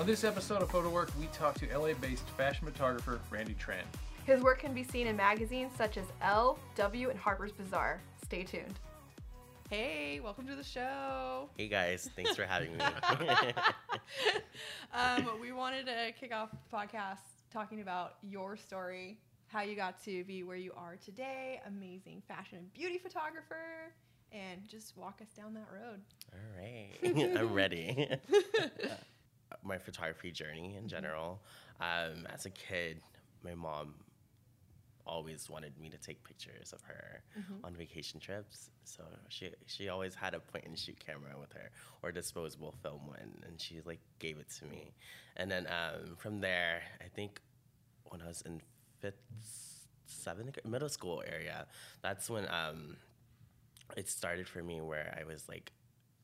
On 0.00 0.06
this 0.06 0.24
episode 0.24 0.62
of 0.62 0.72
Photowrk, 0.72 1.10
we 1.20 1.26
talk 1.26 1.56
to 1.56 1.78
LA 1.78 1.92
based 1.92 2.26
fashion 2.30 2.66
photographer 2.66 3.20
Randy 3.30 3.54
Tran. 3.62 3.82
His 4.24 4.40
work 4.40 4.60
can 4.60 4.72
be 4.72 4.82
seen 4.82 5.06
in 5.06 5.14
magazines 5.14 5.72
such 5.76 5.98
as 5.98 6.06
Elle, 6.22 6.58
W, 6.76 7.10
and 7.10 7.18
Harper's 7.18 7.52
Bazaar. 7.52 8.00
Stay 8.24 8.42
tuned. 8.42 8.80
Hey, 9.68 10.18
welcome 10.24 10.46
to 10.46 10.56
the 10.56 10.64
show. 10.64 11.50
Hey 11.54 11.68
guys, 11.68 12.08
thanks 12.16 12.34
for 12.34 12.44
having 12.44 12.78
me. 12.78 12.82
um, 14.94 15.28
we 15.38 15.52
wanted 15.52 15.84
to 15.84 16.12
kick 16.18 16.32
off 16.32 16.48
the 16.50 16.56
podcast 16.74 17.18
talking 17.52 17.82
about 17.82 18.14
your 18.22 18.56
story, 18.56 19.18
how 19.48 19.60
you 19.60 19.76
got 19.76 20.02
to 20.04 20.24
be 20.24 20.44
where 20.44 20.56
you 20.56 20.72
are 20.78 20.96
today, 20.96 21.60
amazing 21.66 22.22
fashion 22.26 22.56
and 22.56 22.72
beauty 22.72 22.96
photographer, 22.96 23.92
and 24.32 24.66
just 24.66 24.96
walk 24.96 25.18
us 25.20 25.28
down 25.36 25.52
that 25.52 25.68
road. 25.70 26.00
All 26.32 26.40
right, 26.58 27.36
I'm 27.38 27.52
ready. 27.52 28.08
my 29.62 29.78
photography 29.78 30.30
journey 30.30 30.76
in 30.76 30.88
general. 30.88 31.40
Um, 31.80 32.26
as 32.32 32.46
a 32.46 32.50
kid, 32.50 33.00
my 33.42 33.54
mom 33.54 33.94
always 35.06 35.48
wanted 35.50 35.72
me 35.80 35.88
to 35.88 35.98
take 35.98 36.22
pictures 36.22 36.72
of 36.72 36.80
her 36.82 37.22
mm-hmm. 37.38 37.64
on 37.64 37.74
vacation 37.74 38.20
trips. 38.20 38.70
So 38.84 39.02
she 39.28 39.50
she 39.66 39.88
always 39.88 40.14
had 40.14 40.34
a 40.34 40.40
point 40.40 40.64
and 40.66 40.78
shoot 40.78 40.98
camera 41.04 41.34
with 41.38 41.52
her 41.52 41.70
or 42.02 42.12
disposable 42.12 42.74
film 42.82 43.06
one, 43.06 43.42
and 43.46 43.60
she 43.60 43.80
like 43.84 44.00
gave 44.18 44.38
it 44.38 44.50
to 44.58 44.66
me. 44.66 44.92
And 45.36 45.50
then 45.50 45.66
um, 45.66 46.16
from 46.16 46.40
there, 46.40 46.82
I 47.00 47.08
think 47.08 47.40
when 48.04 48.20
I 48.22 48.28
was 48.28 48.42
in 48.42 48.60
fifth, 49.00 49.20
seventh, 50.06 50.58
middle 50.64 50.88
school 50.88 51.22
area, 51.26 51.66
that's 52.02 52.28
when 52.28 52.46
um, 52.48 52.96
it 53.96 54.08
started 54.08 54.46
for 54.46 54.62
me 54.62 54.80
where 54.80 55.16
I 55.20 55.24
was 55.24 55.48
like 55.48 55.72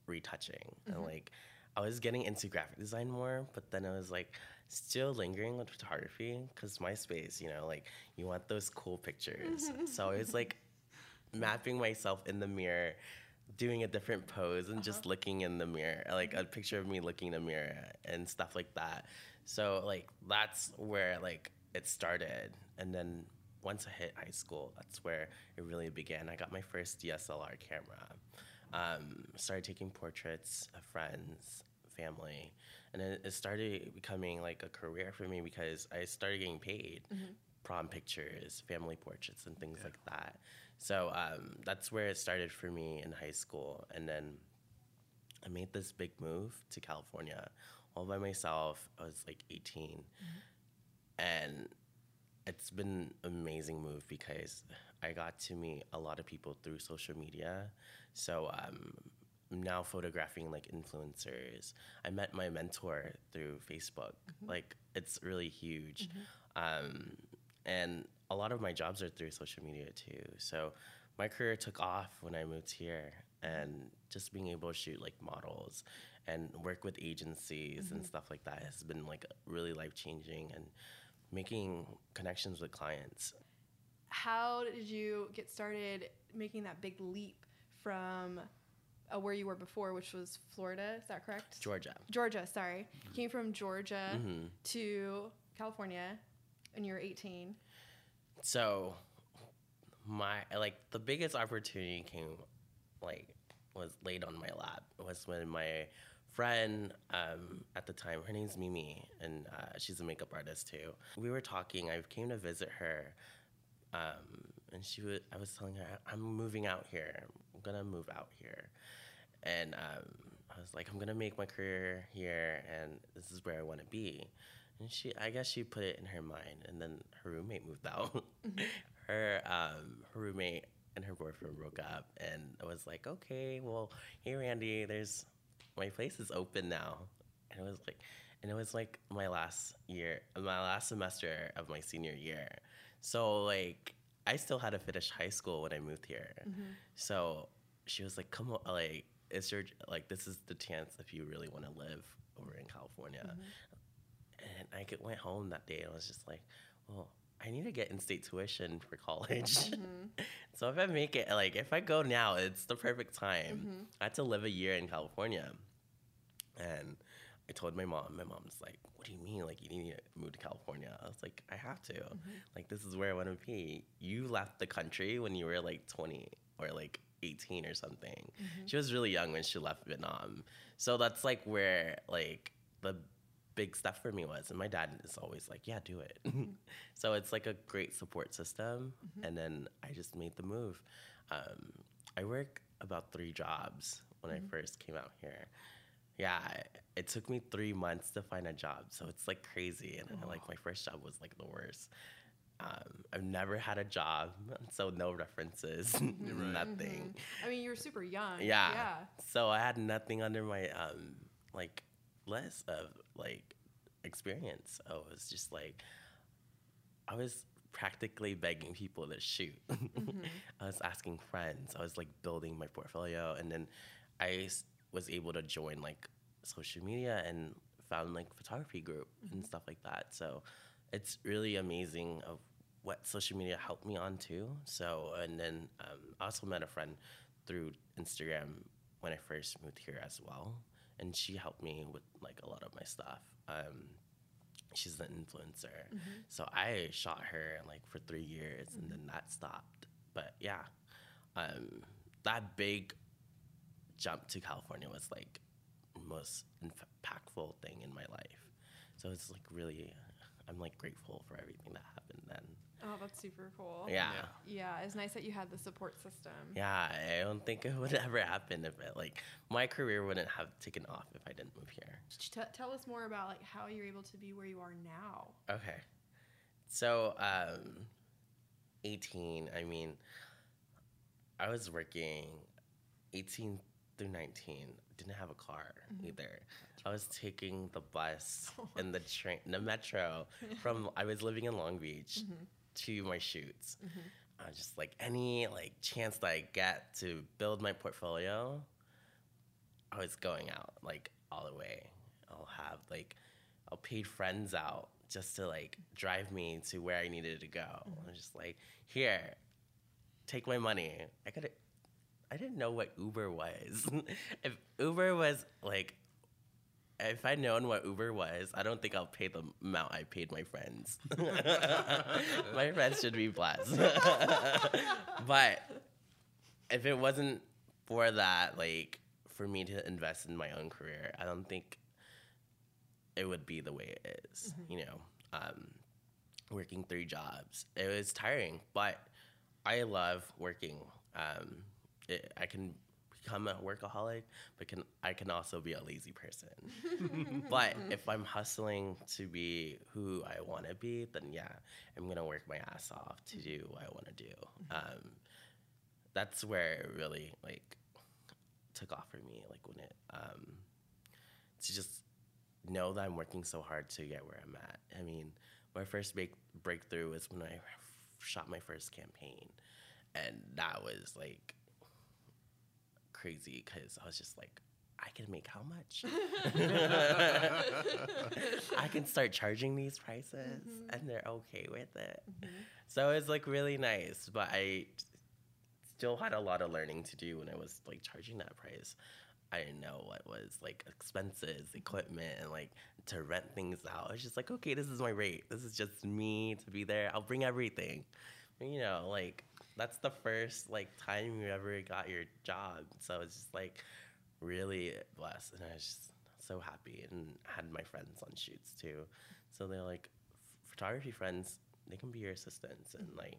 retouching 0.07 0.75
mm-hmm. 0.89 0.93
and 0.93 1.05
like 1.05 1.31
I 1.77 1.81
was 1.81 2.01
getting 2.01 2.23
into 2.23 2.49
graphic 2.49 2.79
design 2.79 3.11
more, 3.11 3.47
but 3.53 3.71
then 3.71 3.85
I 3.85 3.91
was 3.91 4.11
like 4.11 4.33
still 4.69 5.13
lingering 5.13 5.59
with 5.59 5.69
photography 5.69 6.41
because 6.55 6.79
MySpace, 6.79 7.41
you 7.41 7.49
know, 7.49 7.67
like 7.67 7.85
you 8.17 8.27
want 8.27 8.49
those 8.49 8.71
cool 8.71 8.99
pictures. 8.99 9.71
so 9.93 10.11
I 10.11 10.19
was 10.19 10.33
like 10.33 10.57
mapping 11.35 11.79
myself 11.79 12.27
in 12.27 12.39
the 12.41 12.47
mirror, 12.47 12.93
doing 13.59 13.85
a 13.85 13.87
different 13.87 14.27
pose 14.27 14.69
and 14.69 14.79
uh-huh. 14.79 14.85
just 14.85 15.07
looking 15.07 15.43
in 15.43 15.59
the 15.59 15.67
mirror, 15.67 16.03
like 16.11 16.35
a 16.35 16.45
picture 16.45 16.79
of 16.79 16.87
me 16.87 17.01
looking 17.01 17.29
in 17.29 17.35
the 17.35 17.41
mirror 17.41 17.77
and 18.05 18.29
stuff 18.29 18.55
like 18.55 18.73
that. 18.75 19.05
So 19.45 19.83
like 19.85 20.09
that's 20.29 20.73
where 20.77 21.19
like 21.23 21.51
it 21.75 21.87
started, 21.87 22.53
and 22.79 22.95
then 22.95 23.25
once 23.63 23.87
I 23.87 24.03
hit 24.03 24.15
high 24.17 24.31
school, 24.31 24.73
that's 24.77 25.05
where 25.05 25.29
it 25.57 25.65
really 25.65 25.91
began. 25.91 26.29
I 26.29 26.37
got 26.37 26.53
my 26.53 26.63
first 26.63 27.01
DSLR 27.01 27.59
camera 27.59 28.17
um, 28.73 29.25
started 29.37 29.65
taking 29.65 29.91
portraits 29.91 30.69
of 30.75 30.83
friends, 30.83 31.65
family, 31.97 32.53
and 32.93 33.03
then 33.03 33.19
it 33.25 33.33
started 33.33 33.93
becoming 33.95 34.41
like 34.41 34.63
a 34.63 34.69
career 34.69 35.13
for 35.13 35.29
me 35.29 35.41
because 35.41 35.87
I 35.93 36.05
started 36.05 36.39
getting 36.39 36.59
paid. 36.59 37.03
Mm-hmm. 37.13 37.33
Prom 37.63 37.89
pictures, 37.89 38.63
family 38.69 38.97
portraits, 38.97 39.47
and 39.47 39.59
things 39.59 39.79
yeah. 39.81 39.87
like 39.87 39.99
that. 40.09 40.37
So 40.79 41.11
um, 41.15 41.57
that's 41.65 41.91
where 41.91 42.09
it 42.09 42.17
started 42.17 42.53
for 42.53 42.71
me 42.71 43.03
in 43.05 43.13
high 43.13 43.33
school. 43.33 43.87
And 43.93 44.09
then 44.09 44.35
I 45.45 45.49
made 45.49 45.73
this 45.73 45.93
big 45.93 46.13
move 46.21 46.55
to 46.71 46.81
California 46.81 47.49
all 47.95 48.05
by 48.05 48.19
myself. 48.19 48.89
I 49.01 49.05
was 49.05 49.25
like 49.27 49.43
18. 49.51 49.89
Mm-hmm. 49.89 51.19
And 51.19 51.69
it's 52.47 52.71
been 52.71 53.11
an 53.25 53.33
amazing 53.33 53.83
move 53.83 54.07
because 54.07 54.63
I 55.07 55.13
got 55.13 55.39
to 55.41 55.55
meet 55.55 55.85
a 55.93 55.99
lot 55.99 56.19
of 56.19 56.27
people 56.27 56.57
through 56.63 56.79
social 56.79 57.17
media. 57.17 57.71
So 58.13 58.51
um, 58.53 58.93
I'm 59.53 59.63
now 59.63 59.83
photographing 59.83 60.51
like 60.51 60.69
influencers. 60.75 61.75
I 62.05 62.11
met 62.11 62.35
my 62.35 62.49
mentor 62.49 63.15
through 63.33 63.59
Facebook. 63.71 64.15
Mm-hmm. 64.31 64.49
Like 64.49 64.77
it's 64.95 65.21
really 65.23 65.49
huge. 65.49 66.09
Mm-hmm. 66.09 66.87
Um, 66.87 67.13
and 67.65 68.05
a 68.31 68.35
lot 68.35 68.53
of 68.53 68.61
my 68.61 68.73
jobs 68.73 69.03
are 69.03 69.11
through 69.11 69.31
social 69.31 69.63
media 69.63 69.91
too. 69.93 70.23
So 70.39 70.73
my 71.19 71.29
career 71.29 71.57
took 71.57 71.79
off 71.81 72.11
when 72.21 72.35
I 72.35 72.45
moved 72.45 72.71
here 72.71 73.13
and 73.43 73.91
just 74.11 74.33
being 74.33 74.49
able 74.49 74.69
to 74.69 74.75
shoot 74.75 75.01
like 75.01 75.15
models 75.23 75.85
and 76.27 76.51
work 76.63 76.83
with 76.83 76.97
agencies 77.01 77.87
mm-hmm. 77.87 77.97
and 77.97 78.05
stuff 78.05 78.25
like 78.31 78.45
that 78.45 78.63
has 78.65 78.83
been 78.83 79.07
like 79.07 79.25
really 79.47 79.73
life 79.73 79.95
changing 79.95 80.51
and 80.55 80.65
making 81.31 81.87
connections 82.15 82.61
with 82.61 82.73
clients. 82.73 83.35
How 84.25 84.65
did 84.65 84.87
you 84.87 85.29
get 85.35 85.51
started 85.51 86.09
making 86.35 86.63
that 86.63 86.81
big 86.81 86.95
leap 87.01 87.37
from 87.83 88.41
uh, 89.15 89.21
where 89.21 89.35
you 89.35 89.47
were 89.47 89.55
before, 89.55 89.93
which 89.93 90.15
was 90.15 90.39
Florida? 90.55 90.95
Is 90.97 91.07
that 91.09 91.27
correct? 91.27 91.61
Georgia. 91.61 91.95
Georgia, 92.11 92.47
sorry. 92.47 92.87
Mm-hmm. 92.97 93.13
Came 93.13 93.31
from 93.31 93.53
Georgia 93.53 94.11
mm-hmm. 94.15 94.47
to 94.65 95.31
California, 95.59 96.19
and 96.75 96.87
you're 96.87 96.99
18. 96.99 97.55
So, 98.41 98.95
my 100.07 100.39
like 100.57 100.77
the 100.93 100.99
biggest 100.99 101.35
opportunity 101.37 102.03
came 102.11 102.39
like 103.03 103.29
was 103.75 103.99
laid 104.03 104.25
on 104.25 104.35
my 104.35 104.49
lap 104.57 104.83
it 104.99 105.05
was 105.05 105.27
when 105.27 105.47
my 105.47 105.87
friend 106.33 106.93
um, 107.11 107.65
at 107.75 107.87
the 107.87 107.93
time. 107.93 108.21
Her 108.27 108.33
name's 108.33 108.57
Mimi, 108.57 109.09
and 109.21 109.47
uh, 109.47 109.79
she's 109.79 110.01
a 110.01 110.05
makeup 110.05 110.29
artist 110.33 110.69
too. 110.69 110.93
We 111.17 111.31
were 111.31 111.41
talking. 111.41 111.91
I 111.91 112.01
came 112.09 112.29
to 112.29 112.37
visit 112.37 112.69
her, 112.79 113.15
um, 113.93 114.43
and 114.73 114.85
she 114.85 115.03
was. 115.03 115.21
I 115.33 115.39
was 115.39 115.53
telling 115.53 115.75
her 115.77 115.87
I'm 116.11 116.21
moving 116.21 116.67
out 116.67 116.87
here. 116.91 117.25
I'm 117.55 117.61
gonna 117.63 117.85
move 117.85 118.09
out 118.15 118.29
here, 118.41 118.69
and 119.43 119.75
um, 119.75 120.05
I 120.51 120.61
was 120.61 120.75
like, 120.75 120.89
I'm 120.91 120.99
gonna 120.99 121.15
make 121.15 121.39
my 121.39 121.47
career 121.47 122.07
here, 122.13 122.63
and 122.71 122.93
this 123.15 123.31
is 123.33 123.45
where 123.45 123.59
I 123.59 123.63
want 123.63 123.81
to 123.81 123.87
be. 123.87 124.29
And 124.79 124.91
she, 124.91 125.13
I 125.17 125.31
guess 125.31 125.47
she 125.49 125.65
put 125.65 125.85
it 125.85 125.99
in 125.99 126.07
her 126.07 126.21
mind, 126.21 126.67
and 126.69 126.81
then 126.81 126.99
her 127.23 127.31
roommate 127.31 127.67
moved 127.67 127.87
out. 127.87 128.13
Mm-hmm. 128.47 128.65
her, 129.07 129.41
um, 129.47 129.97
her 130.13 130.21
roommate 130.21 130.67
and 130.97 131.05
her 131.05 131.15
boyfriend 131.15 131.57
broke 131.57 131.79
up, 131.79 132.07
and 132.19 132.43
I 132.63 132.67
was 132.67 132.87
like, 132.87 133.07
okay, 133.07 133.61
well, 133.63 133.91
hey 134.25 134.35
Randy, 134.35 134.85
there's 134.85 135.25
my 135.77 135.89
place 135.89 136.19
is 136.21 136.31
open 136.31 136.69
now. 136.69 136.99
And 137.51 137.67
it 137.67 137.71
was 137.71 137.81
like, 137.87 137.99
and 138.47 138.53
it 138.53 138.55
was 138.55 138.75
like 138.75 139.01
my 139.11 139.27
last 139.27 139.75
year, 139.89 140.21
my 140.37 140.61
last 140.61 140.87
semester 140.87 141.51
of 141.57 141.69
my 141.69 141.81
senior 141.81 142.15
year. 142.15 142.47
So 143.01 143.43
like, 143.43 143.93
I 144.25 144.37
still 144.37 144.61
had 144.61 144.71
to 144.71 144.79
finish 144.79 145.11
high 145.11 145.31
school 145.31 145.63
when 145.63 145.73
I 145.73 145.81
moved 145.81 146.07
here. 146.07 146.31
Mm-hmm. 146.49 146.63
So 146.95 147.49
she 147.87 148.05
was 148.05 148.17
like, 148.17 148.31
"Come 148.31 148.53
on, 148.53 148.61
like, 148.73 149.05
it's 149.33 149.51
your 149.51 149.65
like, 149.89 150.09
this 150.09 150.29
is 150.29 150.39
the 150.47 150.55
chance 150.55 150.95
if 151.01 151.13
you 151.13 151.25
really 151.25 151.49
want 151.49 151.65
to 151.65 151.77
live 151.77 152.05
over 152.41 152.55
in 152.55 152.67
California." 152.67 153.23
Mm-hmm. 153.25 154.61
And 154.61 154.69
I 154.73 155.05
went 155.05 155.19
home 155.19 155.51
that 155.51 155.67
day 155.67 155.81
and 155.81 155.91
I 155.91 155.95
was 155.97 156.07
just 156.07 156.29
like, 156.29 156.43
"Well, 156.87 157.09
I 157.45 157.51
need 157.51 157.65
to 157.65 157.73
get 157.73 157.91
in-state 157.91 158.29
tuition 158.29 158.81
for 158.89 158.97
college. 158.97 159.71
Mm-hmm. 159.71 160.23
so 160.55 160.69
if 160.69 160.79
I 160.79 160.87
make 160.87 161.17
it, 161.17 161.29
like, 161.31 161.57
if 161.57 161.73
I 161.73 161.81
go 161.81 162.03
now, 162.03 162.37
it's 162.37 162.65
the 162.67 162.77
perfect 162.77 163.17
time. 163.17 163.57
Mm-hmm. 163.57 163.83
I 164.01 164.05
had 164.05 164.15
to 164.15 164.23
live 164.23 164.45
a 164.45 164.51
year 164.51 164.75
in 164.75 164.87
California. 164.87 165.51
And 166.59 166.97
I 167.49 167.53
told 167.53 167.77
my 167.77 167.85
mom, 167.85 168.15
my 168.17 168.25
mom's 168.25 168.57
like, 168.61 168.79
what 168.97 169.07
do 169.07 169.13
you 169.13 169.19
mean? 169.19 169.47
Like, 169.47 169.63
you 169.63 169.69
need 169.69 169.93
to 169.93 170.21
move 170.21 170.33
to 170.33 170.39
California? 170.39 170.91
I 171.03 171.07
was 171.07 171.19
like, 171.23 171.43
I 171.51 171.57
have 171.57 171.83
to. 171.85 171.95
Mm-hmm. 171.95 172.31
Like, 172.57 172.69
this 172.69 172.85
is 172.85 172.97
where 172.97 173.11
I 173.11 173.13
want 173.13 173.29
to 173.29 173.47
be. 173.47 173.85
You 174.01 174.27
left 174.27 174.59
the 174.59 174.67
country 174.67 175.19
when 175.19 175.35
you 175.35 175.47
were 175.47 175.61
like 175.61 175.87
20 175.87 176.29
or 176.59 176.69
like 176.73 176.99
18 177.23 177.67
or 177.67 177.75
something. 177.75 178.31
Mm-hmm. 178.41 178.67
She 178.67 178.77
was 178.77 178.93
really 178.93 179.11
young 179.11 179.33
when 179.33 179.43
she 179.43 179.59
left 179.59 179.85
Vietnam. 179.87 180.43
So 180.77 180.97
that's 180.97 181.23
like 181.25 181.43
where, 181.45 181.99
like, 182.09 182.53
the 182.83 182.97
big 183.55 183.77
stuff 183.77 184.03
for 184.03 184.11
me 184.11 184.25
was. 184.25 184.51
And 184.51 184.59
my 184.59 184.69
dad 184.69 184.91
is 185.05 185.17
always 185.17 185.49
like, 185.49 185.69
yeah, 185.69 185.79
do 185.85 186.01
it. 186.01 186.19
Mm-hmm. 186.27 186.51
so 186.95 187.13
it's 187.13 187.33
like 187.33 187.47
a 187.47 187.55
great 187.69 187.95
support 187.95 188.35
system. 188.35 188.93
Mm-hmm. 189.07 189.25
And 189.25 189.39
then 189.39 189.69
I 189.85 189.93
just 189.93 190.17
made 190.17 190.37
the 190.37 190.43
move. 190.43 190.83
Um, 191.31 191.73
I 192.17 192.25
work 192.25 192.61
about 192.81 193.13
three 193.13 193.33
jobs 193.33 194.03
when 194.21 194.33
I 194.33 194.39
mm-hmm. 194.39 194.49
first 194.49 194.85
came 194.85 194.97
out 194.97 195.13
here 195.21 195.47
yeah, 196.19 196.41
it 196.97 197.09
took 197.09 197.29
me 197.29 197.43
three 197.51 197.73
months 197.73 198.11
to 198.13 198.23
find 198.23 198.47
a 198.47 198.53
job, 198.53 198.87
so 198.91 199.07
it's 199.09 199.29
like 199.29 199.47
crazy. 199.53 199.99
And 199.99 200.19
oh. 200.25 200.29
like 200.29 200.49
my 200.49 200.55
first 200.63 200.85
job 200.85 201.01
was 201.05 201.19
like 201.21 201.37
the 201.37 201.47
worst. 201.47 201.91
Um, 202.59 203.05
I've 203.13 203.23
never 203.23 203.59
had 203.59 203.77
a 203.77 203.85
job, 203.85 204.31
so 204.73 204.89
no 204.89 205.13
references, 205.13 205.93
mm-hmm. 205.95 206.53
nothing. 206.53 207.15
Mm-hmm. 207.15 207.47
I 207.47 207.49
mean, 207.51 207.63
you 207.63 207.71
were 207.71 207.77
super 207.77 208.03
young. 208.03 208.41
Yeah. 208.41 208.71
Yeah. 208.73 208.95
So 209.31 209.49
I 209.49 209.59
had 209.59 209.77
nothing 209.77 210.23
under 210.23 210.43
my 210.43 210.69
um 210.71 211.17
like 211.53 211.83
list 212.27 212.69
of 212.69 212.89
like 213.15 213.55
experience. 214.05 214.81
I 214.89 214.95
was 214.95 215.29
just 215.31 215.53
like, 215.53 215.83
I 217.09 217.15
was 217.15 217.45
practically 217.73 218.35
begging 218.35 218.73
people 218.73 219.07
to 219.09 219.21
shoot. 219.21 219.55
Mm-hmm. 219.97 220.21
I 220.61 220.67
was 220.67 220.79
asking 220.85 221.19
friends. 221.31 221.75
I 221.79 221.83
was 221.83 221.97
like 221.97 222.09
building 222.23 222.59
my 222.59 222.67
portfolio, 222.67 223.35
and 223.39 223.51
then 223.51 223.67
I 224.21 224.49
was 224.93 225.09
able 225.11 225.33
to 225.33 225.43
join 225.43 225.81
like 225.81 226.09
social 226.43 226.83
media 226.85 227.23
and 227.27 227.55
found 227.89 228.15
like 228.15 228.33
photography 228.35 228.81
group 228.81 229.09
mm-hmm. 229.25 229.35
and 229.35 229.47
stuff 229.47 229.63
like 229.67 229.83
that. 229.85 230.07
So 230.11 230.43
it's 230.93 231.19
really 231.25 231.57
amazing 231.57 232.23
of 232.27 232.39
what 232.83 233.07
social 233.07 233.37
media 233.37 233.59
helped 233.59 233.85
me 233.85 233.97
on 233.97 234.19
too. 234.19 234.49
So 234.65 235.13
and 235.19 235.39
then 235.39 235.69
um, 235.81 235.99
I 236.21 236.27
also 236.27 236.47
met 236.47 236.63
a 236.63 236.67
friend 236.67 236.97
through 237.47 237.73
Instagram 238.01 238.65
when 239.01 239.13
I 239.13 239.17
first 239.17 239.63
moved 239.63 239.79
here 239.79 240.01
as 240.05 240.21
well. 240.25 240.57
and 240.99 241.15
she 241.15 241.37
helped 241.37 241.63
me 241.63 241.87
with 241.93 242.03
like 242.21 242.41
a 242.43 242.49
lot 242.49 242.63
of 242.63 242.75
my 242.75 242.83
stuff. 242.85 243.21
Um, 243.49 243.91
she's 244.75 244.99
an 245.01 245.09
influencer, 245.09 245.99
so 246.29 246.49
I 246.53 246.89
shot 246.91 247.23
her 247.31 247.59
like 247.67 247.83
for 247.89 247.99
three 248.01 248.23
years, 248.23 248.69
and 248.81 248.91
then 248.91 249.03
that 249.13 249.31
stopped. 249.31 249.87
But 250.15 250.35
yeah, 250.41 250.63
um, 251.37 251.83
that 252.25 252.57
big 252.57 252.95
jump 253.99 254.29
to 254.29 254.41
California 254.41 254.89
was 254.93 255.09
like 255.11 255.41
most 256.09 256.45
impactful 256.65 257.55
thing 257.63 257.79
in 257.83 257.95
my 257.95 258.05
life. 258.11 258.45
So 258.97 259.11
it's 259.11 259.31
like 259.31 259.43
really, 259.51 259.93
I'm 260.49 260.59
like 260.59 260.77
grateful 260.79 261.23
for 261.29 261.35
everything 261.41 261.73
that 261.73 261.83
happened 261.95 262.23
then. 262.29 262.43
Oh, 262.85 262.97
that's 263.01 263.21
super 263.21 263.51
cool. 263.57 263.87
Yeah. 263.91 264.13
Yeah, 264.47 264.81
it's 264.85 264.95
nice 264.95 265.13
that 265.13 265.25
you 265.25 265.33
had 265.33 265.51
the 265.51 265.59
support 265.59 265.97
system. 266.03 266.33
Yeah, 266.55 266.89
I 266.91 267.23
don't 267.23 267.45
think 267.45 267.65
it 267.65 267.75
would 267.75 267.95
ever 268.05 268.21
happen 268.21 268.65
if 268.65 268.79
it 268.81 268.97
like 268.97 269.23
my 269.51 269.67
career 269.67 270.05
wouldn't 270.07 270.29
have 270.29 270.49
taken 270.61 270.85
off 270.87 271.07
if 271.15 271.23
I 271.27 271.33
didn't 271.33 271.57
move 271.57 271.69
here. 271.69 271.99
T- 272.19 272.41
tell 272.53 272.71
us 272.73 272.87
more 272.87 273.07
about 273.07 273.29
like 273.29 273.43
how 273.43 273.67
you're 273.67 273.87
able 273.87 274.03
to 274.03 274.17
be 274.17 274.33
where 274.33 274.47
you 274.47 274.61
are 274.61 274.75
now. 274.85 275.29
Okay. 275.51 275.81
So, 276.69 277.15
um 277.19 277.87
18, 278.85 279.51
I 279.57 279.65
mean 279.65 279.95
I 281.41 281.49
was 281.51 281.71
working 281.71 282.27
18 283.15 283.59
through 283.97 284.09
19, 284.09 284.57
didn't 284.97 285.15
have 285.15 285.31
a 285.31 285.35
car 285.35 285.75
mm-hmm. 285.93 286.09
either. 286.09 286.41
I 286.85 286.91
was 286.91 287.07
taking 287.07 287.69
the 287.73 287.81
bus 287.81 288.51
and 288.77 288.95
the 288.95 289.01
train, 289.01 289.39
the 289.47 289.61
metro 289.61 290.27
from 290.63 290.91
I 290.97 291.05
was 291.05 291.23
living 291.23 291.45
in 291.45 291.57
Long 291.57 291.79
Beach 291.79 292.21
mm-hmm. 292.23 292.45
to 292.87 293.05
my 293.05 293.19
shoots. 293.19 293.77
Mm-hmm. 293.85 294.45
I 294.45 294.49
was 294.49 294.59
just 294.59 294.79
like 294.79 294.93
any 295.01 295.47
like 295.47 295.73
chance 295.81 296.19
that 296.19 296.29
I 296.29 296.45
get 296.53 296.95
to 297.01 297.23
build 297.39 297.63
my 297.63 297.73
portfolio, 297.73 298.61
I 299.91 299.99
was 299.99 300.15
going 300.17 300.51
out 300.51 300.75
like 300.83 301.11
all 301.33 301.47
the 301.51 301.57
way. 301.57 301.85
I'll 302.31 302.49
have 302.57 302.79
like 302.91 303.17
I'll 303.71 303.79
pay 303.79 304.03
friends 304.03 304.55
out 304.55 304.89
just 305.11 305.37
to 305.37 305.47
like 305.47 305.77
drive 305.95 306.31
me 306.31 306.61
to 306.71 306.79
where 306.79 306.99
I 306.99 307.09
needed 307.09 307.41
to 307.41 307.49
go. 307.49 307.61
I 307.61 308.11
was 308.11 308.19
just 308.19 308.37
like, 308.37 308.57
here, 308.87 309.35
take 310.27 310.47
my 310.47 310.59
money. 310.59 310.99
I 311.27 311.31
could 311.31 311.51
I 312.31 312.37
didn't 312.37 312.59
know 312.59 312.73
what 312.73 312.93
Uber 312.99 313.31
was. 313.31 313.87
if 314.43 314.53
Uber 314.79 315.15
was 315.15 315.45
like 315.63 315.95
if 316.99 317.25
I'd 317.25 317.39
known 317.39 317.69
what 317.69 317.85
Uber 317.85 318.13
was, 318.13 318.51
I 318.55 318.63
don't 318.63 318.81
think 318.81 318.95
I'll 318.95 319.07
pay 319.07 319.29
the 319.29 319.43
amount 319.63 319.93
I 319.93 320.05
paid 320.05 320.33
my 320.33 320.43
friends. 320.45 320.99
my 322.55 322.73
friends 322.73 323.01
should 323.01 323.13
be 323.13 323.29
blessed. 323.29 323.77
but 325.27 325.61
if 326.71 326.87
it 326.87 326.99
wasn't 326.99 327.43
for 327.85 328.11
that, 328.11 328.57
like 328.57 328.99
for 329.35 329.47
me 329.47 329.65
to 329.65 329.87
invest 329.87 330.27
in 330.27 330.37
my 330.37 330.51
own 330.53 330.71
career, 330.71 331.13
I 331.19 331.25
don't 331.25 331.47
think 331.47 331.79
it 333.15 333.27
would 333.27 333.47
be 333.47 333.61
the 333.61 333.73
way 333.73 333.97
it 334.05 334.27
is, 334.33 334.55
You 334.69 334.79
know, 334.79 335.01
um, 335.33 335.69
working 336.51 336.85
three 336.85 337.05
jobs. 337.05 337.67
It 337.77 337.89
was 337.89 338.13
tiring, 338.13 338.61
but 338.75 338.99
I 339.65 339.83
love 339.83 340.25
working. 340.39 340.79
Um, 341.15 341.57
it, 342.09 342.33
I 342.37 342.47
can 342.47 342.75
become 343.27 343.49
a 343.49 343.55
workaholic, 343.55 344.23
but 344.59 344.69
can 344.69 344.85
I 345.03 345.13
can 345.13 345.31
also 345.31 345.61
be 345.61 345.73
a 345.73 345.83
lazy 345.83 346.13
person. 346.13 347.43
but 347.51 347.75
if 347.91 348.09
I'm 348.09 348.25
hustling 348.25 348.97
to 349.17 349.27
be 349.27 349.79
who 349.93 350.23
I 350.25 350.41
want 350.43 350.69
to 350.69 350.75
be, 350.75 351.07
then 351.13 351.33
yeah, 351.33 351.49
I'm 351.97 352.09
gonna 352.09 352.25
work 352.25 352.43
my 352.49 352.57
ass 352.73 352.91
off 352.93 353.23
to 353.31 353.37
do 353.37 353.67
what 353.71 353.83
I 353.83 353.89
want 353.91 354.07
to 354.07 354.25
do. 354.25 354.33
Um, 354.71 355.11
that's 356.15 356.45
where 356.45 356.75
it 356.75 356.91
really 356.97 357.33
like 357.45 357.77
took 358.75 358.93
off 358.93 359.07
for 359.11 359.19
me. 359.29 359.43
Like 359.51 359.67
when 359.67 359.79
it 359.79 359.95
um, 360.15 360.47
to 361.63 361.75
just 361.75 361.91
know 362.69 362.93
that 362.93 363.05
I'm 363.05 363.17
working 363.17 363.45
so 363.45 363.61
hard 363.61 363.89
to 363.91 364.03
get 364.05 364.25
where 364.25 364.41
I'm 364.43 364.57
at. 364.57 364.79
I 364.99 365.03
mean, 365.03 365.33
my 365.75 365.85
first 365.85 366.15
big 366.15 366.31
breakthrough 366.63 367.11
was 367.11 367.29
when 367.31 367.43
I 367.43 367.61
shot 368.19 368.49
my 368.49 368.61
first 368.61 368.93
campaign, 368.93 369.49
and 370.15 370.37
that 370.55 370.83
was 370.83 371.15
like 371.19 371.56
crazy 373.21 373.65
because 373.65 373.99
I 374.03 374.07
was 374.07 374.19
just 374.19 374.37
like, 374.39 374.61
I 374.99 375.11
can 375.15 375.31
make 375.31 375.47
how 375.47 375.61
much? 375.63 376.05
I 378.79 378.89
can 378.89 379.07
start 379.07 379.33
charging 379.33 379.77
these 379.77 379.99
prices, 379.99 380.35
mm-hmm. 380.35 380.91
and 380.91 381.09
they're 381.09 381.25
okay 381.27 381.67
with 381.71 381.95
it. 381.97 382.23
Mm-hmm. 382.31 382.55
So 382.87 383.11
it's 383.11 383.29
like 383.29 383.47
really 383.47 383.79
nice, 383.79 384.31
but 384.33 384.49
I 384.53 384.87
still 385.97 386.17
had 386.17 386.33
a 386.33 386.41
lot 386.41 386.63
of 386.63 386.71
learning 386.71 387.05
to 387.05 387.17
do 387.17 387.39
when 387.39 387.49
I 387.49 387.57
was 387.57 387.81
like 387.87 388.03
charging 388.03 388.39
that 388.39 388.57
price. 388.57 388.97
I 389.53 389.59
didn't 389.59 389.81
know 389.81 390.03
what 390.07 390.27
was 390.27 390.59
like 390.63 390.85
expenses, 390.89 391.75
equipment, 391.75 392.35
and 392.41 392.51
like 392.51 392.71
to 393.07 393.23
rent 393.23 393.45
things 393.55 393.79
out. 393.91 394.09
I 394.09 394.13
was 394.13 394.23
just 394.23 394.37
like, 394.37 394.51
okay, 394.51 394.75
this 394.75 394.89
is 394.89 395.01
my 395.01 395.11
rate. 395.11 395.45
This 395.49 395.65
is 395.65 395.77
just 395.77 396.05
me 396.05 396.57
to 396.65 396.71
be 396.71 396.85
there. 396.85 397.11
I'll 397.15 397.23
bring 397.23 397.45
everything. 397.45 398.05
You 398.61 398.81
know, 398.81 399.07
like 399.09 399.45
that's 399.77 399.99
the 399.99 400.11
first 400.11 400.71
like 400.71 400.89
time 401.05 401.41
you 401.41 401.49
ever 401.49 401.81
got 401.83 402.09
your 402.09 402.25
job. 402.45 402.85
So 403.01 403.21
it's 403.21 403.37
just 403.37 403.55
like 403.55 403.85
really 404.41 404.95
blessed, 405.17 405.55
and 405.55 405.63
I 405.63 405.75
was 405.75 405.83
just 405.83 406.11
so 406.39 406.61
happy, 406.61 407.05
and 407.11 407.35
had 407.45 407.71
my 407.71 407.83
friends 407.83 408.23
on 408.23 408.35
shoots 408.35 408.73
too. 408.81 409.07
So 409.51 409.67
they're 409.67 409.83
like 409.83 410.09
photography 410.69 411.11
friends. 411.11 411.59
They 411.89 411.97
can 411.97 412.11
be 412.11 412.19
your 412.19 412.33
assistants 412.33 412.95
and 412.95 413.09
like 413.17 413.39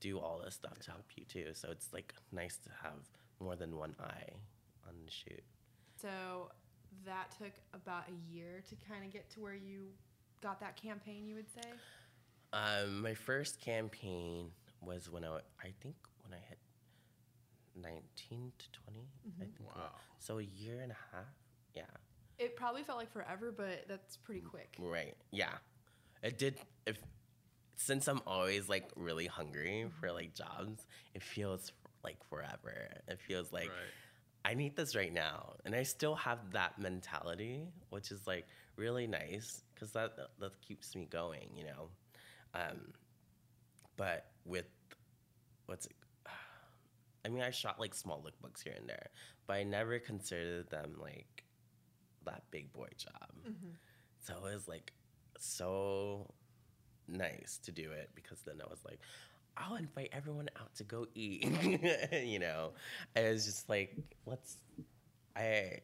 do 0.00 0.18
all 0.18 0.40
this 0.44 0.54
stuff 0.54 0.78
to 0.80 0.90
help 0.90 1.06
you 1.16 1.24
too. 1.24 1.50
So 1.52 1.68
it's 1.70 1.92
like 1.92 2.14
nice 2.32 2.56
to 2.64 2.70
have 2.82 3.00
more 3.40 3.56
than 3.56 3.76
one 3.76 3.94
eye 4.00 4.30
on 4.88 4.94
the 5.04 5.10
shoot. 5.10 5.42
So 6.00 6.50
that 7.04 7.34
took 7.38 7.52
about 7.74 8.04
a 8.08 8.34
year 8.34 8.62
to 8.68 8.74
kind 8.88 9.04
of 9.04 9.12
get 9.12 9.28
to 9.30 9.40
where 9.40 9.54
you 9.54 9.88
got 10.42 10.60
that 10.60 10.76
campaign, 10.80 11.26
you 11.26 11.34
would 11.34 11.50
say? 11.50 11.70
Um, 12.52 13.02
my 13.02 13.14
first 13.14 13.60
campaign 13.60 14.50
was 14.80 15.10
when 15.10 15.24
I, 15.24 15.38
I 15.62 15.72
think 15.80 15.96
when 16.22 16.32
I 16.32 16.42
hit 16.48 16.58
19 17.80 18.52
to 18.58 18.80
20. 18.84 19.00
I 19.00 19.28
mm-hmm. 19.28 19.40
think. 19.40 19.52
Wow. 19.60 19.90
So 20.18 20.38
a 20.38 20.42
year 20.42 20.80
and 20.80 20.92
a 20.92 20.96
half. 21.12 21.26
Yeah. 21.74 21.82
It 22.38 22.56
probably 22.56 22.82
felt 22.82 22.98
like 22.98 23.12
forever, 23.12 23.52
but 23.56 23.84
that's 23.88 24.16
pretty 24.16 24.42
mm, 24.42 24.50
quick. 24.50 24.76
Right. 24.78 25.16
Yeah. 25.30 25.54
It 26.22 26.38
did. 26.38 26.56
If 26.86 26.98
since 27.76 28.08
I'm 28.08 28.22
always 28.26 28.68
like 28.68 28.90
really 28.96 29.26
hungry 29.26 29.86
for 30.00 30.06
mm-hmm. 30.06 30.16
like 30.16 30.34
jobs, 30.34 30.86
it 31.14 31.22
feels 31.22 31.72
like 32.02 32.18
forever. 32.28 32.88
It 33.08 33.20
feels 33.20 33.52
like 33.52 33.68
Right. 33.68 33.92
I 34.46 34.54
need 34.54 34.76
this 34.76 34.94
right 34.94 35.12
now, 35.12 35.54
and 35.64 35.74
I 35.74 35.82
still 35.82 36.14
have 36.14 36.52
that 36.52 36.78
mentality, 36.78 37.66
which 37.90 38.12
is 38.12 38.28
like 38.28 38.46
really 38.76 39.08
nice 39.08 39.64
because 39.74 39.90
that 39.92 40.16
that 40.38 40.60
keeps 40.60 40.94
me 40.94 41.08
going, 41.10 41.50
you 41.52 41.64
know. 41.64 41.88
Um, 42.54 42.92
but 43.96 44.26
with 44.46 44.66
what's 45.66 45.86
it? 45.86 45.96
I 47.24 47.28
mean, 47.28 47.42
I 47.42 47.50
shot 47.50 47.80
like 47.80 47.94
small 47.94 48.22
lookbooks 48.22 48.62
here 48.62 48.74
and 48.78 48.88
there, 48.88 49.10
but 49.46 49.54
I 49.54 49.64
never 49.64 49.98
considered 49.98 50.70
them 50.70 50.94
like 51.00 51.44
that 52.24 52.44
big 52.50 52.72
boy 52.72 52.88
job. 52.96 53.30
Mm-hmm. 53.40 53.70
So 54.20 54.34
it 54.46 54.54
was 54.54 54.68
like 54.68 54.92
so 55.38 56.32
nice 57.08 57.58
to 57.64 57.72
do 57.72 57.92
it 57.92 58.10
because 58.14 58.40
then 58.44 58.56
I 58.64 58.68
was 58.68 58.80
like, 58.84 59.00
I'll 59.56 59.76
invite 59.76 60.10
everyone 60.12 60.48
out 60.60 60.74
to 60.76 60.84
go 60.84 61.06
eat. 61.14 61.44
you 62.12 62.38
know, 62.38 62.72
it 63.14 63.32
was 63.32 63.44
just 63.44 63.68
like, 63.68 63.96
let's. 64.26 64.58
I 65.34 65.80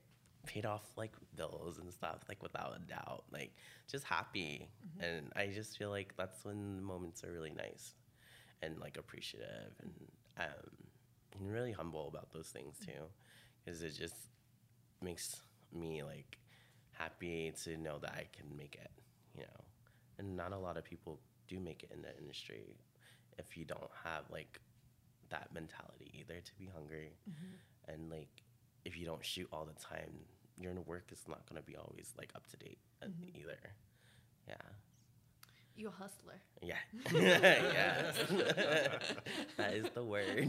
paid 0.47 0.67
off 0.67 0.85
like 0.97 1.13
bills 1.37 1.79
and 1.79 1.93
stuff 1.93 2.19
like 2.29 2.43
without 2.43 2.75
a 2.77 2.81
doubt, 2.89 3.25
like 3.33 3.55
just 3.91 4.05
happy, 4.05 4.69
mm-hmm. 4.87 5.05
and 5.05 5.33
I 5.37 5.49
just 5.49 5.79
feel 5.79 5.91
like 5.91 6.15
that's 6.17 6.45
when 6.45 6.77
the 6.77 6.83
moments 6.83 7.25
are 7.25 7.33
really 7.33 7.53
nice, 7.53 7.95
and 8.63 8.79
like 8.79 8.97
appreciative 8.97 9.73
and 9.81 9.93
um, 10.39 10.71
and 11.39 11.51
really 11.53 11.73
humble 11.73 12.09
about 12.09 12.33
those 12.33 12.49
things 12.49 12.77
too, 12.85 13.03
because 13.65 13.83
it 13.83 13.91
just 13.91 14.15
makes 15.03 15.37
me 15.73 16.03
like 16.03 16.39
happy 16.93 17.53
to 17.65 17.77
know 17.77 17.99
that 17.99 18.13
I 18.13 18.27
can 18.37 18.57
make 18.57 18.77
it, 18.77 18.91
you 19.35 19.43
know. 19.43 19.65
And 20.19 20.37
not 20.37 20.53
a 20.53 20.59
lot 20.59 20.77
of 20.77 20.85
people 20.85 21.19
do 21.49 21.59
make 21.59 21.83
it 21.83 21.91
in 21.93 22.03
the 22.03 22.17
industry 22.19 22.77
if 23.39 23.57
you 23.57 23.65
don't 23.65 23.91
have 24.05 24.25
like 24.31 24.61
that 25.31 25.49
mentality 25.55 26.11
either 26.19 26.41
to 26.41 26.53
be 26.59 26.69
hungry 26.75 27.17
and 27.89 28.11
like 28.11 28.29
if 28.85 28.99
you 28.99 29.07
don't 29.07 29.25
shoot 29.25 29.49
all 29.53 29.65
the 29.65 29.81
time, 29.81 30.11
your 30.61 30.75
work 30.83 31.09
is 31.13 31.23
not 31.29 31.49
going 31.49 31.61
to 31.61 31.67
be 31.67 31.77
always 31.77 32.13
like 32.19 32.31
up 32.35 32.47
to 32.49 32.57
date 32.57 32.79
uh, 33.03 33.07
either. 33.41 33.59
Yeah. 34.49 34.55
You 35.77 35.89
a 35.89 35.91
hustler. 35.91 36.41
Yeah. 36.61 36.77
yes. 37.13 38.17
that 39.57 39.73
is 39.75 39.87
the 39.95 40.03
word. 40.05 40.49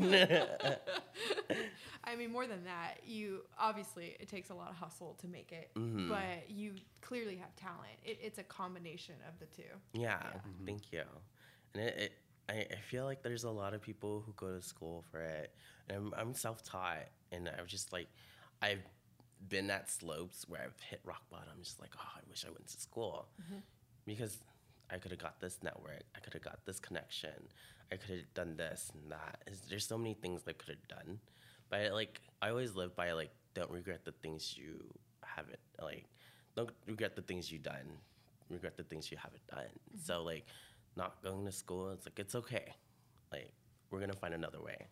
I 2.04 2.16
mean, 2.16 2.32
more 2.32 2.46
than 2.48 2.64
that, 2.66 2.98
you 3.06 3.42
obviously 3.58 4.16
it 4.20 4.28
takes 4.28 4.50
a 4.50 4.54
lot 4.54 4.70
of 4.70 4.76
hustle 4.76 5.16
to 5.22 5.28
make 5.28 5.52
it, 5.52 5.72
Mhm. 5.76 6.10
but 6.10 6.50
you 6.50 6.74
clearly 7.02 7.38
have 7.38 7.56
talent. 7.56 7.98
It, 8.04 8.20
it's 8.22 8.38
a 8.38 8.44
combination 8.44 9.16
of 9.28 9.40
the 9.40 9.46
two. 9.48 9.70
Yeah, 9.94 10.20
Yeah. 10.22 10.40
thank 10.66 10.92
you. 10.92 11.04
And 11.74 11.84
it, 11.84 11.98
it 11.98 12.14
I, 12.50 12.68
I 12.76 12.82
feel 12.82 13.06
like 13.06 13.24
there's 13.24 13.46
a 13.46 13.50
lot 13.50 13.74
of 13.74 13.82
people 13.82 14.22
who 14.26 14.34
go 14.34 14.54
to 14.54 14.62
school 14.62 15.04
for 15.10 15.22
it. 15.22 15.54
And 15.88 15.98
I'm, 15.98 16.14
I'm 16.18 16.34
self 16.34 16.64
taught, 16.64 17.08
and 17.32 17.50
I'm 17.58 17.68
just 17.68 17.94
like, 17.94 18.08
I've 18.62 18.84
been 19.48 19.70
at 19.72 19.90
slopes 19.90 20.46
where 20.50 20.62
I've 20.62 20.80
hit 20.90 21.00
rock 21.06 21.22
bottom, 21.30 21.54
just 21.64 21.80
like, 21.80 21.92
oh, 21.98 22.12
I 22.18 22.20
wish 22.30 22.44
I 22.46 22.50
went 22.50 22.68
to 22.68 22.80
school 22.80 23.28
because 24.06 24.40
I 24.94 24.98
could 24.98 25.12
have 25.12 25.20
got 25.20 25.40
this 25.40 25.58
network, 25.64 26.04
I 26.16 26.20
could 26.20 26.34
have 26.34 26.44
got 26.44 26.66
this 26.66 26.80
connection, 26.80 27.48
I 27.92 27.96
could 27.98 28.12
have 28.12 28.34
done 28.34 28.56
this 28.58 28.92
and 28.94 29.12
that. 29.12 29.42
Is- 29.48 29.62
There's 29.70 29.86
so 29.88 29.98
many 29.98 30.14
things 30.14 30.42
I 30.48 30.54
could 30.54 30.70
have 30.70 30.88
done, 30.88 31.20
but 31.70 31.80
I, 31.80 31.90
like 31.92 32.22
I 32.42 32.50
always 32.50 32.76
live 32.76 32.96
by 32.96 33.12
like 33.14 33.32
don't 33.54 33.72
regret 33.72 34.06
the 34.06 34.12
things 34.12 34.56
you 34.58 34.84
haven't 35.24 35.60
like 35.82 36.06
don't 36.56 36.70
regret 36.86 37.16
the 37.16 37.22
things 37.22 37.52
you've 37.52 37.64
done, 37.64 37.98
regret 38.50 38.78
the 38.78 38.84
things 38.84 39.12
you 39.12 39.18
haven't 39.18 39.46
done. 39.48 39.66
Mm-hmm. 39.90 40.00
So 40.06 40.24
like 40.24 40.46
not 40.96 41.22
going 41.24 41.46
to 41.46 41.52
school, 41.52 41.92
it's 41.92 42.06
like 42.06 42.20
it's 42.20 42.36
okay, 42.36 42.74
like 43.32 43.52
we're 43.90 44.00
gonna 44.00 44.14
find 44.14 44.34
another 44.34 44.62
way. 44.62 44.88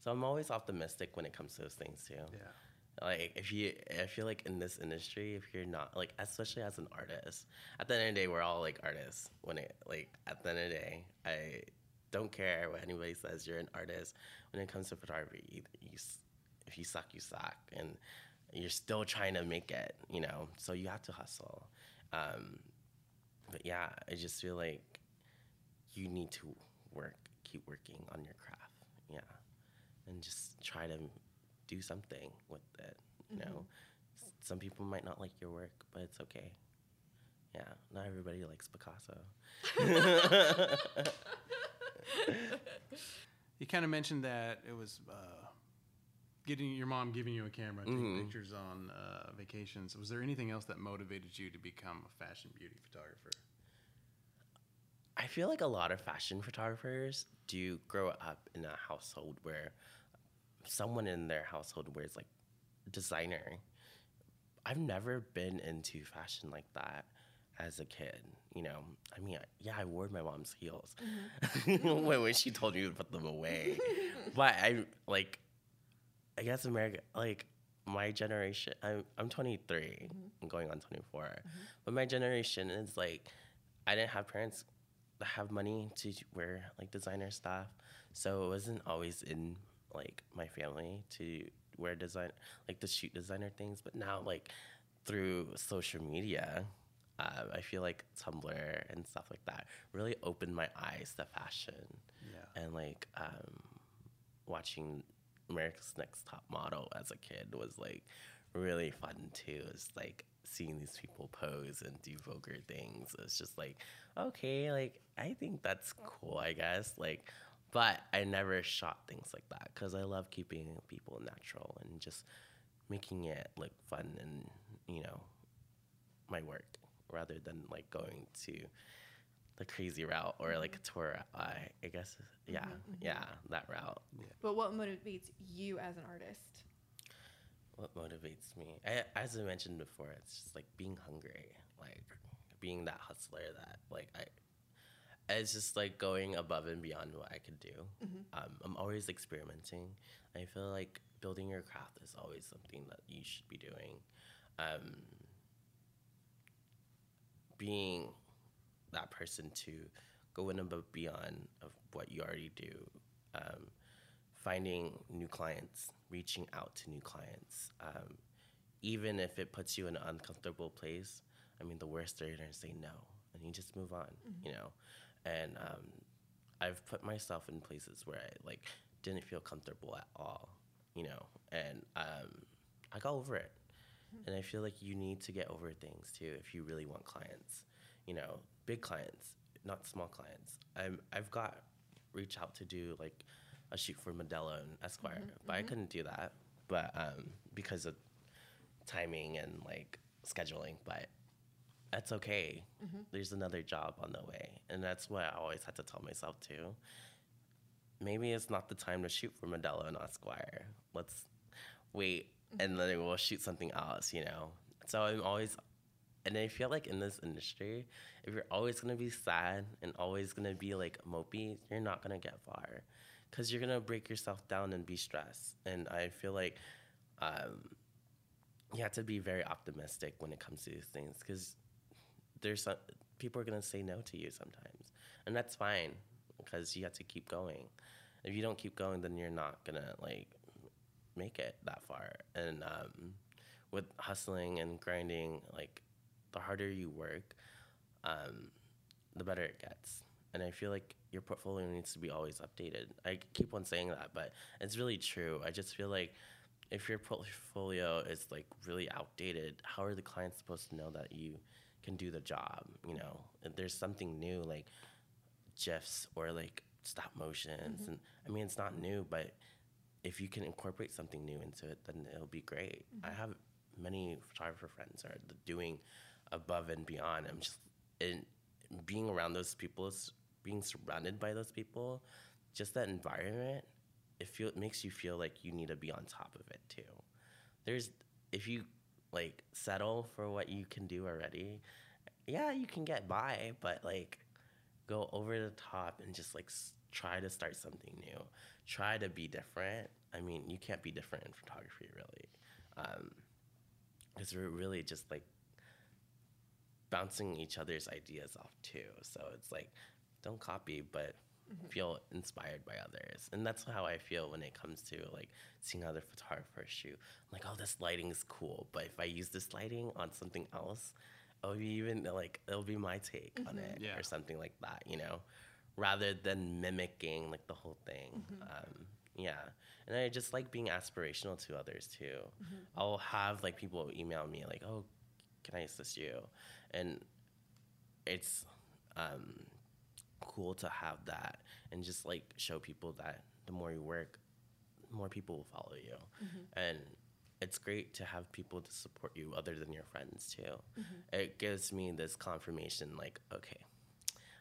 So 0.00 0.10
I'm 0.10 0.24
always 0.24 0.50
optimistic 0.50 1.16
when 1.16 1.24
it 1.26 1.32
comes 1.32 1.54
to 1.56 1.62
those 1.62 1.74
things 1.74 2.04
too 2.06 2.14
Yeah. 2.14 2.38
Like 3.04 3.32
if 3.36 3.52
you 3.52 3.72
i 4.00 4.06
feel 4.06 4.24
like 4.24 4.42
in 4.46 4.58
this 4.58 4.78
industry 4.82 5.34
if 5.34 5.42
you're 5.52 5.66
not 5.66 5.96
like 5.96 6.12
especially 6.18 6.62
as 6.62 6.78
an 6.78 6.88
artist 6.92 7.46
at 7.78 7.86
the 7.86 7.94
end 7.94 8.08
of 8.08 8.14
the 8.14 8.20
day 8.22 8.26
we're 8.26 8.42
all 8.42 8.60
like 8.60 8.78
artists. 8.82 9.30
When 9.42 9.58
it 9.58 9.74
like 9.86 10.10
at 10.26 10.42
the 10.42 10.50
end 10.50 10.58
of 10.58 10.68
the 10.70 10.74
day 10.74 11.04
i 11.24 11.62
don't 12.10 12.32
care 12.32 12.70
what 12.70 12.82
anybody 12.82 13.14
says 13.14 13.46
you're 13.46 13.58
an 13.58 13.68
artist. 13.74 14.14
When 14.52 14.62
it 14.62 14.68
comes 14.68 14.88
to 14.90 14.96
photography 14.96 15.42
you, 15.48 15.62
you 15.80 15.98
if 16.66 16.78
you 16.78 16.84
suck 16.84 17.06
you 17.12 17.20
suck 17.20 17.56
and 17.76 17.96
you're 18.52 18.70
still 18.70 19.04
trying 19.04 19.34
to 19.34 19.44
make 19.44 19.70
it 19.70 19.94
you 20.10 20.20
know? 20.20 20.48
So 20.56 20.72
you 20.72 20.88
have 20.88 21.02
to 21.02 21.12
hustle. 21.12 21.66
Um, 22.12 22.58
but 23.50 23.66
yeah 23.66 23.88
i 24.10 24.14
just 24.14 24.40
feel 24.40 24.56
like 24.56 25.00
you 25.92 26.08
need 26.08 26.30
to 26.32 26.54
work 26.92 27.24
keep 27.54 27.68
working 27.68 28.02
on 28.12 28.24
your 28.24 28.34
craft. 28.34 28.72
Yeah. 29.12 29.20
And 30.08 30.20
just 30.20 30.60
try 30.62 30.86
to 30.88 30.98
do 31.66 31.80
something 31.80 32.30
with 32.48 32.62
it. 32.78 32.96
You 33.30 33.38
know, 33.40 33.64
S- 34.16 34.32
some 34.42 34.58
people 34.58 34.84
might 34.84 35.04
not 35.04 35.20
like 35.20 35.32
your 35.40 35.50
work, 35.50 35.72
but 35.92 36.02
it's 36.02 36.20
okay. 36.20 36.52
Yeah, 37.54 37.62
not 37.94 38.06
everybody 38.06 38.44
likes 38.44 38.68
Picasso. 38.68 39.18
You 43.60 43.66
kind 43.68 43.84
of 43.84 43.90
mentioned 43.90 44.24
that 44.24 44.58
it 44.68 44.72
was 44.72 44.98
uh, 45.08 45.14
getting 46.44 46.74
your 46.74 46.86
mom 46.88 47.12
giving 47.12 47.32
you 47.34 47.46
a 47.46 47.50
camera, 47.50 47.84
taking 47.86 48.02
Mhm. 48.02 48.18
pictures 48.24 48.52
on 48.52 48.90
uh, 48.90 49.30
vacations. 49.32 49.96
Was 49.96 50.08
there 50.08 50.20
anything 50.22 50.50
else 50.50 50.64
that 50.66 50.78
motivated 50.78 51.38
you 51.38 51.50
to 51.50 51.58
become 51.58 52.04
a 52.04 52.24
fashion 52.24 52.50
beauty 52.58 52.76
photographer? 52.82 53.30
I 55.16 55.28
feel 55.28 55.48
like 55.48 55.60
a 55.60 55.66
lot 55.68 55.92
of 55.92 56.00
fashion 56.00 56.42
photographers 56.42 57.26
do 57.46 57.78
grow 57.86 58.08
up 58.10 58.48
in 58.54 58.64
a 58.64 58.76
household 58.88 59.38
where 59.44 59.70
someone 60.66 61.06
in 61.06 61.28
their 61.28 61.44
household 61.50 61.94
wears 61.94 62.16
like 62.16 62.26
designer. 62.90 63.58
I've 64.66 64.78
never 64.78 65.20
been 65.34 65.58
into 65.58 66.04
fashion 66.04 66.50
like 66.50 66.64
that 66.74 67.04
as 67.58 67.80
a 67.80 67.84
kid. 67.84 68.20
You 68.54 68.62
know, 68.62 68.78
I 69.16 69.20
mean, 69.20 69.38
yeah, 69.60 69.72
I 69.76 69.84
wore 69.84 70.08
my 70.08 70.22
mom's 70.22 70.54
heels 70.58 70.94
mm-hmm. 71.66 71.88
when, 72.06 72.22
when 72.22 72.34
she 72.34 72.50
told 72.50 72.74
me 72.74 72.82
to 72.82 72.90
put 72.90 73.10
them 73.10 73.26
away. 73.26 73.78
but 74.34 74.54
I 74.54 74.84
like, 75.06 75.38
I 76.38 76.42
guess 76.42 76.64
America, 76.64 77.00
like 77.14 77.46
my 77.86 78.10
generation. 78.10 78.74
I'm 78.82 79.04
I'm 79.18 79.28
23. 79.28 79.78
Mm-hmm. 79.78 80.12
I'm 80.42 80.48
going 80.48 80.70
on 80.70 80.78
24. 80.78 81.22
Mm-hmm. 81.22 81.48
But 81.84 81.94
my 81.94 82.06
generation 82.06 82.70
is 82.70 82.96
like, 82.96 83.26
I 83.86 83.94
didn't 83.94 84.10
have 84.10 84.28
parents 84.28 84.64
that 85.18 85.26
have 85.26 85.50
money 85.50 85.90
to 85.96 86.12
wear 86.32 86.72
like 86.78 86.90
designer 86.90 87.30
stuff, 87.30 87.66
so 88.12 88.44
it 88.44 88.48
wasn't 88.48 88.80
always 88.86 89.22
in 89.22 89.56
like 89.94 90.22
my 90.34 90.46
family 90.48 91.02
to 91.18 91.44
wear 91.78 91.94
design 91.94 92.30
like 92.68 92.80
to 92.80 92.86
shoot 92.86 93.12
designer 93.14 93.50
things. 93.50 93.80
But 93.82 93.94
now 93.94 94.20
like 94.24 94.48
through 95.06 95.48
social 95.56 96.02
media. 96.02 96.64
Uh, 97.16 97.44
I 97.54 97.60
feel 97.60 97.80
like 97.80 98.04
Tumblr 98.20 98.82
and 98.90 99.06
stuff 99.06 99.26
like 99.30 99.44
that 99.46 99.66
really 99.92 100.16
opened 100.24 100.56
my 100.56 100.66
eyes 100.76 101.14
to 101.16 101.24
fashion 101.26 101.86
Yeah. 102.32 102.60
and 102.60 102.74
like 102.74 103.06
um, 103.16 103.60
watching 104.48 105.02
America's 105.48 105.92
Next 105.96 106.26
Top 106.26 106.42
Model 106.50 106.88
as 106.98 107.10
a 107.12 107.16
kid 107.16 107.54
was 107.54 107.78
like 107.78 108.02
really 108.52 108.90
fun 108.90 109.30
too. 109.32 109.62
It's 109.70 109.90
like 109.96 110.24
seeing 110.44 110.80
these 110.80 110.96
people 111.00 111.28
pose 111.32 111.82
and 111.84 112.00
do 112.02 112.12
vulgar 112.24 112.56
things. 112.66 113.14
It's 113.20 113.38
just 113.38 113.56
like 113.56 113.76
okay, 114.16 114.70
like 114.72 114.98
I 115.18 115.34
think 115.38 115.62
that's 115.62 115.92
cool, 115.92 116.38
I 116.38 116.52
guess. 116.52 116.94
Like, 116.96 117.30
but 117.74 117.98
I 118.12 118.22
never 118.22 118.62
shot 118.62 118.98
things 119.08 119.30
like 119.34 119.48
that 119.50 119.72
because 119.74 119.94
I 119.96 120.04
love 120.04 120.30
keeping 120.30 120.80
people 120.88 121.20
natural 121.22 121.76
and 121.82 122.00
just 122.00 122.24
making 122.88 123.24
it 123.24 123.48
look 123.58 123.72
fun 123.90 124.06
and 124.20 124.48
you 124.86 125.02
know 125.02 125.20
my 126.30 126.40
work 126.42 126.78
rather 127.12 127.34
than 127.44 127.64
like 127.70 127.90
going 127.90 128.26
to 128.44 128.54
the 129.56 129.64
crazy 129.64 130.04
route 130.04 130.36
or 130.38 130.56
like 130.58 130.76
a 130.76 130.78
mm-hmm. 130.78 130.98
tour. 131.00 131.18
I, 131.34 131.68
I 131.82 131.88
guess 131.88 132.16
yeah, 132.46 132.60
mm-hmm, 132.60 132.68
mm-hmm. 132.68 133.06
yeah, 133.06 133.24
that 133.50 133.66
route. 133.68 134.02
But 134.40 134.56
what 134.56 134.72
motivates 134.72 135.30
you 135.52 135.80
as 135.80 135.96
an 135.96 136.04
artist? 136.10 136.40
What 137.76 137.94
motivates 137.96 138.56
me? 138.56 138.76
I, 138.86 139.02
as 139.16 139.36
I 139.36 139.42
mentioned 139.42 139.78
before, 139.78 140.10
it's 140.16 140.40
just 140.40 140.54
like 140.54 140.66
being 140.76 140.96
hungry, 141.06 141.46
like 141.80 142.04
being 142.60 142.84
that 142.84 142.98
hustler 143.00 143.40
that 143.58 143.78
like 143.90 144.08
I. 144.14 144.22
It's 145.28 145.52
just 145.54 145.76
like 145.76 145.96
going 145.98 146.36
above 146.36 146.66
and 146.66 146.82
beyond 146.82 147.12
what 147.14 147.30
I 147.32 147.38
could 147.38 147.58
do. 147.60 147.86
Um, 148.34 148.50
I'm 148.62 148.76
always 148.76 149.08
experimenting. 149.08 149.88
I 150.36 150.44
feel 150.44 150.68
like 150.70 151.00
building 151.20 151.48
your 151.48 151.62
craft 151.62 151.98
is 152.02 152.14
always 152.22 152.44
something 152.44 152.84
that 152.90 153.00
you 153.08 153.22
should 153.24 153.48
be 153.48 153.56
doing. 153.56 154.00
Um, 154.58 154.96
being 157.56 158.08
that 158.92 159.10
person 159.10 159.50
to 159.54 159.72
go 160.34 160.50
in 160.50 160.58
above 160.58 160.90
beyond 160.92 161.48
of 161.62 161.70
what 161.92 162.10
you 162.10 162.20
already 162.22 162.50
do. 162.56 162.72
Um, 163.34 163.68
finding 164.36 164.98
new 165.10 165.26
clients, 165.26 165.90
reaching 166.10 166.46
out 166.52 166.74
to 166.74 166.90
new 166.90 167.00
clients, 167.00 167.70
um, 167.80 168.18
even 168.82 169.18
if 169.18 169.38
it 169.38 169.52
puts 169.52 169.78
you 169.78 169.86
in 169.86 169.96
an 169.96 170.02
uncomfortable 170.06 170.68
place. 170.70 171.22
I 171.60 171.64
mean, 171.64 171.78
the 171.78 171.86
worst 171.86 172.18
they're 172.18 172.36
gonna 172.36 172.52
say 172.52 172.74
no, 172.78 172.90
and 173.32 173.42
you 173.42 173.52
just 173.52 173.74
move 173.74 173.92
on, 173.92 174.08
you 174.44 174.52
know. 174.52 174.72
And 175.24 175.56
um, 175.58 175.86
I've 176.60 176.84
put 176.86 177.02
myself 177.02 177.48
in 177.48 177.60
places 177.60 178.02
where 178.04 178.18
I 178.18 178.30
like 178.46 178.66
didn't 179.02 179.24
feel 179.24 179.40
comfortable 179.40 179.96
at 179.96 180.06
all, 180.16 180.48
you 180.94 181.04
know, 181.04 181.26
and 181.52 181.84
um, 181.96 182.42
I 182.92 182.98
got 182.98 183.14
over 183.14 183.36
it. 183.36 183.52
And 184.26 184.36
I 184.36 184.42
feel 184.42 184.62
like 184.62 184.80
you 184.80 184.94
need 184.94 185.20
to 185.22 185.32
get 185.32 185.48
over 185.50 185.72
things 185.72 186.12
too 186.16 186.34
if 186.38 186.54
you 186.54 186.62
really 186.62 186.86
want 186.86 187.04
clients, 187.04 187.64
you 188.06 188.14
know, 188.14 188.38
big 188.64 188.80
clients, 188.80 189.30
not 189.64 189.84
small 189.86 190.06
clients. 190.06 190.58
I'm 190.76 191.00
I've 191.12 191.30
got 191.30 191.56
reach 192.12 192.38
out 192.38 192.54
to 192.56 192.64
do 192.64 192.96
like 193.00 193.24
a 193.72 193.76
shoot 193.78 193.96
for 194.02 194.12
Modelo 194.12 194.60
and 194.60 194.70
Esquire, 194.84 195.22
but 195.46 195.56
I 195.56 195.62
couldn't 195.62 195.90
do 195.90 196.04
that, 196.04 196.32
but 196.68 196.92
um, 196.94 197.30
because 197.54 197.86
of 197.86 197.96
timing 198.86 199.38
and 199.38 199.60
like 199.64 199.98
scheduling, 200.24 200.76
but 200.84 201.06
that's 201.94 202.10
okay. 202.10 202.64
There's 203.12 203.30
another 203.30 203.62
job 203.62 203.94
on 204.02 204.10
the 204.10 204.18
way, 204.26 204.48
and 204.68 204.82
that's 204.82 205.08
what 205.08 205.22
I 205.22 205.38
always 205.38 205.62
had 205.62 205.76
to 205.76 205.84
tell 205.84 206.02
myself 206.04 206.40
too. 206.40 206.74
Maybe 208.00 208.32
it's 208.32 208.50
not 208.50 208.68
the 208.68 208.74
time 208.74 209.04
to 209.04 209.08
shoot 209.08 209.32
for 209.38 209.46
Modelo 209.46 209.86
and 209.86 209.96
Esquire. 209.96 210.66
Let's 210.92 211.26
wait, 211.92 212.30
and 212.58 212.78
then 212.80 212.98
we'll 212.98 213.16
shoot 213.16 213.40
something 213.40 213.70
else, 213.70 214.12
you 214.12 214.24
know. 214.24 214.48
So 214.86 215.02
I'm 215.02 215.22
always, 215.22 215.56
and 216.26 216.36
I 216.36 216.48
feel 216.48 216.68
like 216.68 216.88
in 216.88 216.98
this 216.98 217.20
industry, 217.22 217.86
if 218.24 218.34
you're 218.34 218.50
always 218.50 218.80
gonna 218.80 218.96
be 218.96 219.10
sad 219.10 219.64
and 219.80 219.92
always 219.96 220.32
gonna 220.32 220.54
be 220.54 220.74
like 220.74 220.98
mopey, 221.08 221.58
you're 221.70 221.78
not 221.78 222.02
gonna 222.02 222.18
get 222.18 222.40
far, 222.44 222.82
because 223.30 223.52
you're 223.52 223.60
gonna 223.60 223.80
break 223.80 224.10
yourself 224.10 224.48
down 224.48 224.72
and 224.72 224.84
be 224.84 224.96
stressed. 224.96 225.58
And 225.64 225.86
I 225.88 226.08
feel 226.08 226.32
like 226.32 226.56
um, 227.22 227.68
you 228.74 228.82
have 228.82 228.92
to 228.94 229.04
be 229.04 229.20
very 229.20 229.44
optimistic 229.44 230.14
when 230.18 230.32
it 230.32 230.40
comes 230.40 230.64
to 230.64 230.70
these 230.70 230.88
things, 230.92 231.18
because 231.20 231.54
there's 232.44 232.62
some, 232.62 232.76
people 233.18 233.40
are 233.40 233.44
gonna 233.44 233.60
say 233.60 233.82
no 233.82 234.00
to 234.04 234.16
you 234.16 234.30
sometimes, 234.30 234.92
and 235.26 235.34
that's 235.34 235.56
fine, 235.56 235.92
because 236.38 236.76
you 236.76 236.84
have 236.84 236.92
to 236.92 237.02
keep 237.02 237.28
going. 237.28 237.64
If 238.22 238.34
you 238.34 238.42
don't 238.42 238.56
keep 238.56 238.76
going, 238.76 239.00
then 239.00 239.18
you're 239.18 239.30
not 239.30 239.64
gonna 239.64 239.94
like 240.00 240.28
make 241.16 241.38
it 241.38 241.56
that 241.64 241.82
far. 241.84 242.12
And 242.34 242.62
um, 242.62 243.14
with 243.70 243.84
hustling 243.98 244.60
and 244.60 244.78
grinding, 244.78 245.40
like 245.52 245.82
the 246.32 246.38
harder 246.38 246.70
you 246.70 246.90
work, 246.90 247.34
um, 248.04 248.50
the 249.16 249.24
better 249.24 249.42
it 249.42 249.60
gets. 249.60 250.04
And 250.32 250.42
I 250.42 250.50
feel 250.50 250.70
like 250.70 250.94
your 251.12 251.22
portfolio 251.22 251.66
needs 251.70 251.92
to 251.92 251.98
be 251.98 252.10
always 252.10 252.40
updated. 252.40 252.86
I 253.06 253.18
keep 253.34 253.54
on 253.54 253.64
saying 253.64 253.88
that, 253.88 254.10
but 254.14 254.32
it's 254.60 254.76
really 254.76 254.98
true. 254.98 255.40
I 255.44 255.50
just 255.50 255.76
feel 255.76 255.88
like 255.88 256.14
if 256.70 256.88
your 256.88 256.98
portfolio 256.98 257.98
is 257.98 258.26
like 258.30 258.46
really 258.66 258.90
outdated, 258.90 259.56
how 259.62 259.84
are 259.84 259.94
the 259.94 260.02
clients 260.02 260.38
supposed 260.38 260.68
to 260.70 260.76
know 260.76 260.90
that 260.90 261.12
you 261.12 261.38
can 261.84 261.96
do 261.96 262.10
the 262.10 262.20
job? 262.20 262.64
You 262.86 262.94
know, 262.94 263.20
there's 263.56 263.74
something 263.74 264.18
new 264.18 264.42
like 264.42 264.66
GIFs 265.62 266.06
or 266.16 266.32
like 266.32 266.62
stop 266.82 267.10
motions, 267.14 267.80
mm-hmm. 267.82 267.90
and 267.90 267.98
I 268.26 268.30
mean 268.30 268.44
it's 268.44 268.58
not 268.58 268.78
new, 268.78 269.06
but 269.08 269.32
if 270.02 270.20
you 270.20 270.28
can 270.28 270.42
incorporate 270.42 270.92
something 270.92 271.24
new 271.24 271.40
into 271.42 271.66
it, 271.66 271.78
then 271.86 272.06
it'll 272.14 272.26
be 272.26 272.42
great. 272.42 272.84
I 273.02 273.08
mm-hmm. 273.08 273.16
have 273.16 273.30
many 273.80 274.18
photographer 274.28 274.68
friends 274.68 275.04
are 275.04 275.16
doing 275.46 275.78
above 276.32 276.68
and 276.68 276.84
beyond. 276.84 277.26
I'm 277.28 277.40
just 277.40 277.58
in 278.00 278.24
being 278.86 279.08
around 279.08 279.32
those 279.32 279.54
people, 279.54 279.92
being 280.42 280.62
surrounded 280.62 281.18
by 281.18 281.32
those 281.32 281.50
people, 281.50 282.02
just 282.54 282.74
that 282.74 282.88
environment. 282.88 283.64
It 284.20 284.28
feel 284.28 284.48
it 284.48 284.56
makes 284.56 284.84
you 284.84 284.90
feel 284.90 285.18
like 285.18 285.44
you 285.44 285.52
need 285.52 285.68
to 285.68 285.76
be 285.76 285.90
on 285.90 286.04
top 286.04 286.36
of 286.38 286.48
it 286.50 286.60
too. 286.68 286.82
There's 287.64 287.90
if 288.30 288.46
you 288.46 288.64
like 289.14 289.42
settle 289.52 290.08
for 290.16 290.30
what 290.30 290.48
you 290.48 290.66
can 290.70 290.86
do 290.86 291.06
already, 291.06 291.60
yeah, 292.26 292.52
you 292.52 292.66
can 292.66 292.84
get 292.84 293.08
by, 293.08 293.52
but 293.60 293.84
like 293.84 294.18
go 294.86 295.08
over 295.12 295.38
the 295.40 295.52
top 295.52 296.00
and 296.04 296.14
just 296.14 296.34
like 296.34 296.46
s- 296.48 296.72
try 296.92 297.20
to 297.20 297.30
start 297.30 297.56
something 297.56 297.96
new. 298.00 298.20
Try 298.66 298.98
to 298.98 299.08
be 299.08 299.28
different. 299.28 299.88
I 300.14 300.20
mean 300.20 300.48
you 300.48 300.58
can't 300.58 300.82
be 300.82 300.90
different 300.90 301.24
in 301.24 301.32
photography 301.32 301.88
really. 301.96 302.28
Um 302.76 303.10
because 304.14 304.34
we're 304.34 304.48
really 304.48 304.82
just 304.82 305.10
like 305.10 305.24
bouncing 306.90 307.34
each 307.34 307.58
other's 307.58 307.88
ideas 307.88 308.36
off 308.38 308.52
too. 308.62 308.88
So 309.02 309.20
it's 309.34 309.50
like 309.50 309.70
don't 310.22 310.38
copy 310.40 310.82
but 310.92 311.16
feel 311.68 311.98
inspired 312.12 312.64
by 312.64 312.74
others. 312.84 313.28
And 313.32 313.46
that's 313.46 313.64
how 313.64 313.84
i 313.84 313.98
feel 313.98 314.30
when 314.30 314.42
it 314.42 314.54
comes 314.60 314.82
to 314.90 314.96
like 315.12 315.28
seeing 315.60 315.84
other 315.84 316.00
photographers 316.02 316.68
shoot. 316.70 316.96
I'm 316.98 317.32
like 317.32 317.44
oh 317.46 317.54
this 317.56 317.76
lighting 317.80 318.10
is 318.10 318.24
cool. 318.28 318.66
But 318.72 318.84
if 318.84 318.98
i 318.98 319.04
use 319.04 319.28
this 319.28 319.52
lighting 319.52 319.90
on 319.96 320.12
something 320.12 320.46
else 320.54 320.92
it'll 321.42 321.56
be 321.56 321.66
even 321.66 322.04
like 322.04 322.40
it'll 322.48 322.62
be 322.62 322.76
my 322.76 322.98
take 322.98 323.38
on 323.46 323.58
it 323.58 323.78
Yeah. 323.80 323.96
or 323.98 324.02
something 324.02 324.38
like 324.38 324.54
that 324.62 324.82
you 324.86 324.96
know 324.96 325.20
rather 325.76 326.14
than 326.14 326.60
mimicking 326.60 327.30
like 327.30 327.46
the 327.46 327.54
whole 327.54 327.76
thing. 327.84 328.22
Um, 328.42 328.86
yeah. 329.16 329.42
And 329.86 329.96
i 329.96 330.08
just 330.08 330.32
like 330.32 330.50
being 330.50 330.68
aspirational 330.68 331.36
to 331.46 331.56
others 331.56 331.88
too. 331.98 332.18
I'll 332.76 332.98
have 332.98 333.42
like 333.42 333.56
people 333.56 333.90
email 333.94 334.26
me 334.26 334.44
like 334.48 334.62
oh 334.66 334.84
can 335.44 335.56
i 335.56 335.60
assist 335.64 335.96
you? 335.96 336.14
And 336.72 337.00
it's 338.06 338.44
um, 338.96 339.34
cool 340.26 340.54
to 340.54 340.68
have 340.68 341.04
that 341.06 341.38
and 341.72 341.84
just 341.84 342.04
like 342.06 342.24
show 342.36 342.58
people 342.58 342.92
that 342.98 343.22
the 343.46 343.52
more 343.52 343.72
you 343.72 343.82
work 343.82 344.18
more 344.90 345.08
people 345.08 345.36
will 345.38 345.46
follow 345.52 345.74
you. 345.82 345.96
And 346.56 346.78
it's 347.40 347.58
great 347.58 347.94
to 347.94 348.04
have 348.04 348.30
people 348.32 348.60
to 348.60 348.72
support 348.72 349.12
you 349.16 349.32
other 349.36 349.54
than 349.58 349.72
your 349.72 349.82
friends 349.84 350.34
too. 350.36 350.60
It 351.12 351.38
gives 351.38 351.72
me 351.72 351.90
this 351.90 352.16
confirmation 352.16 352.96
like 352.96 353.20
okay 353.32 353.58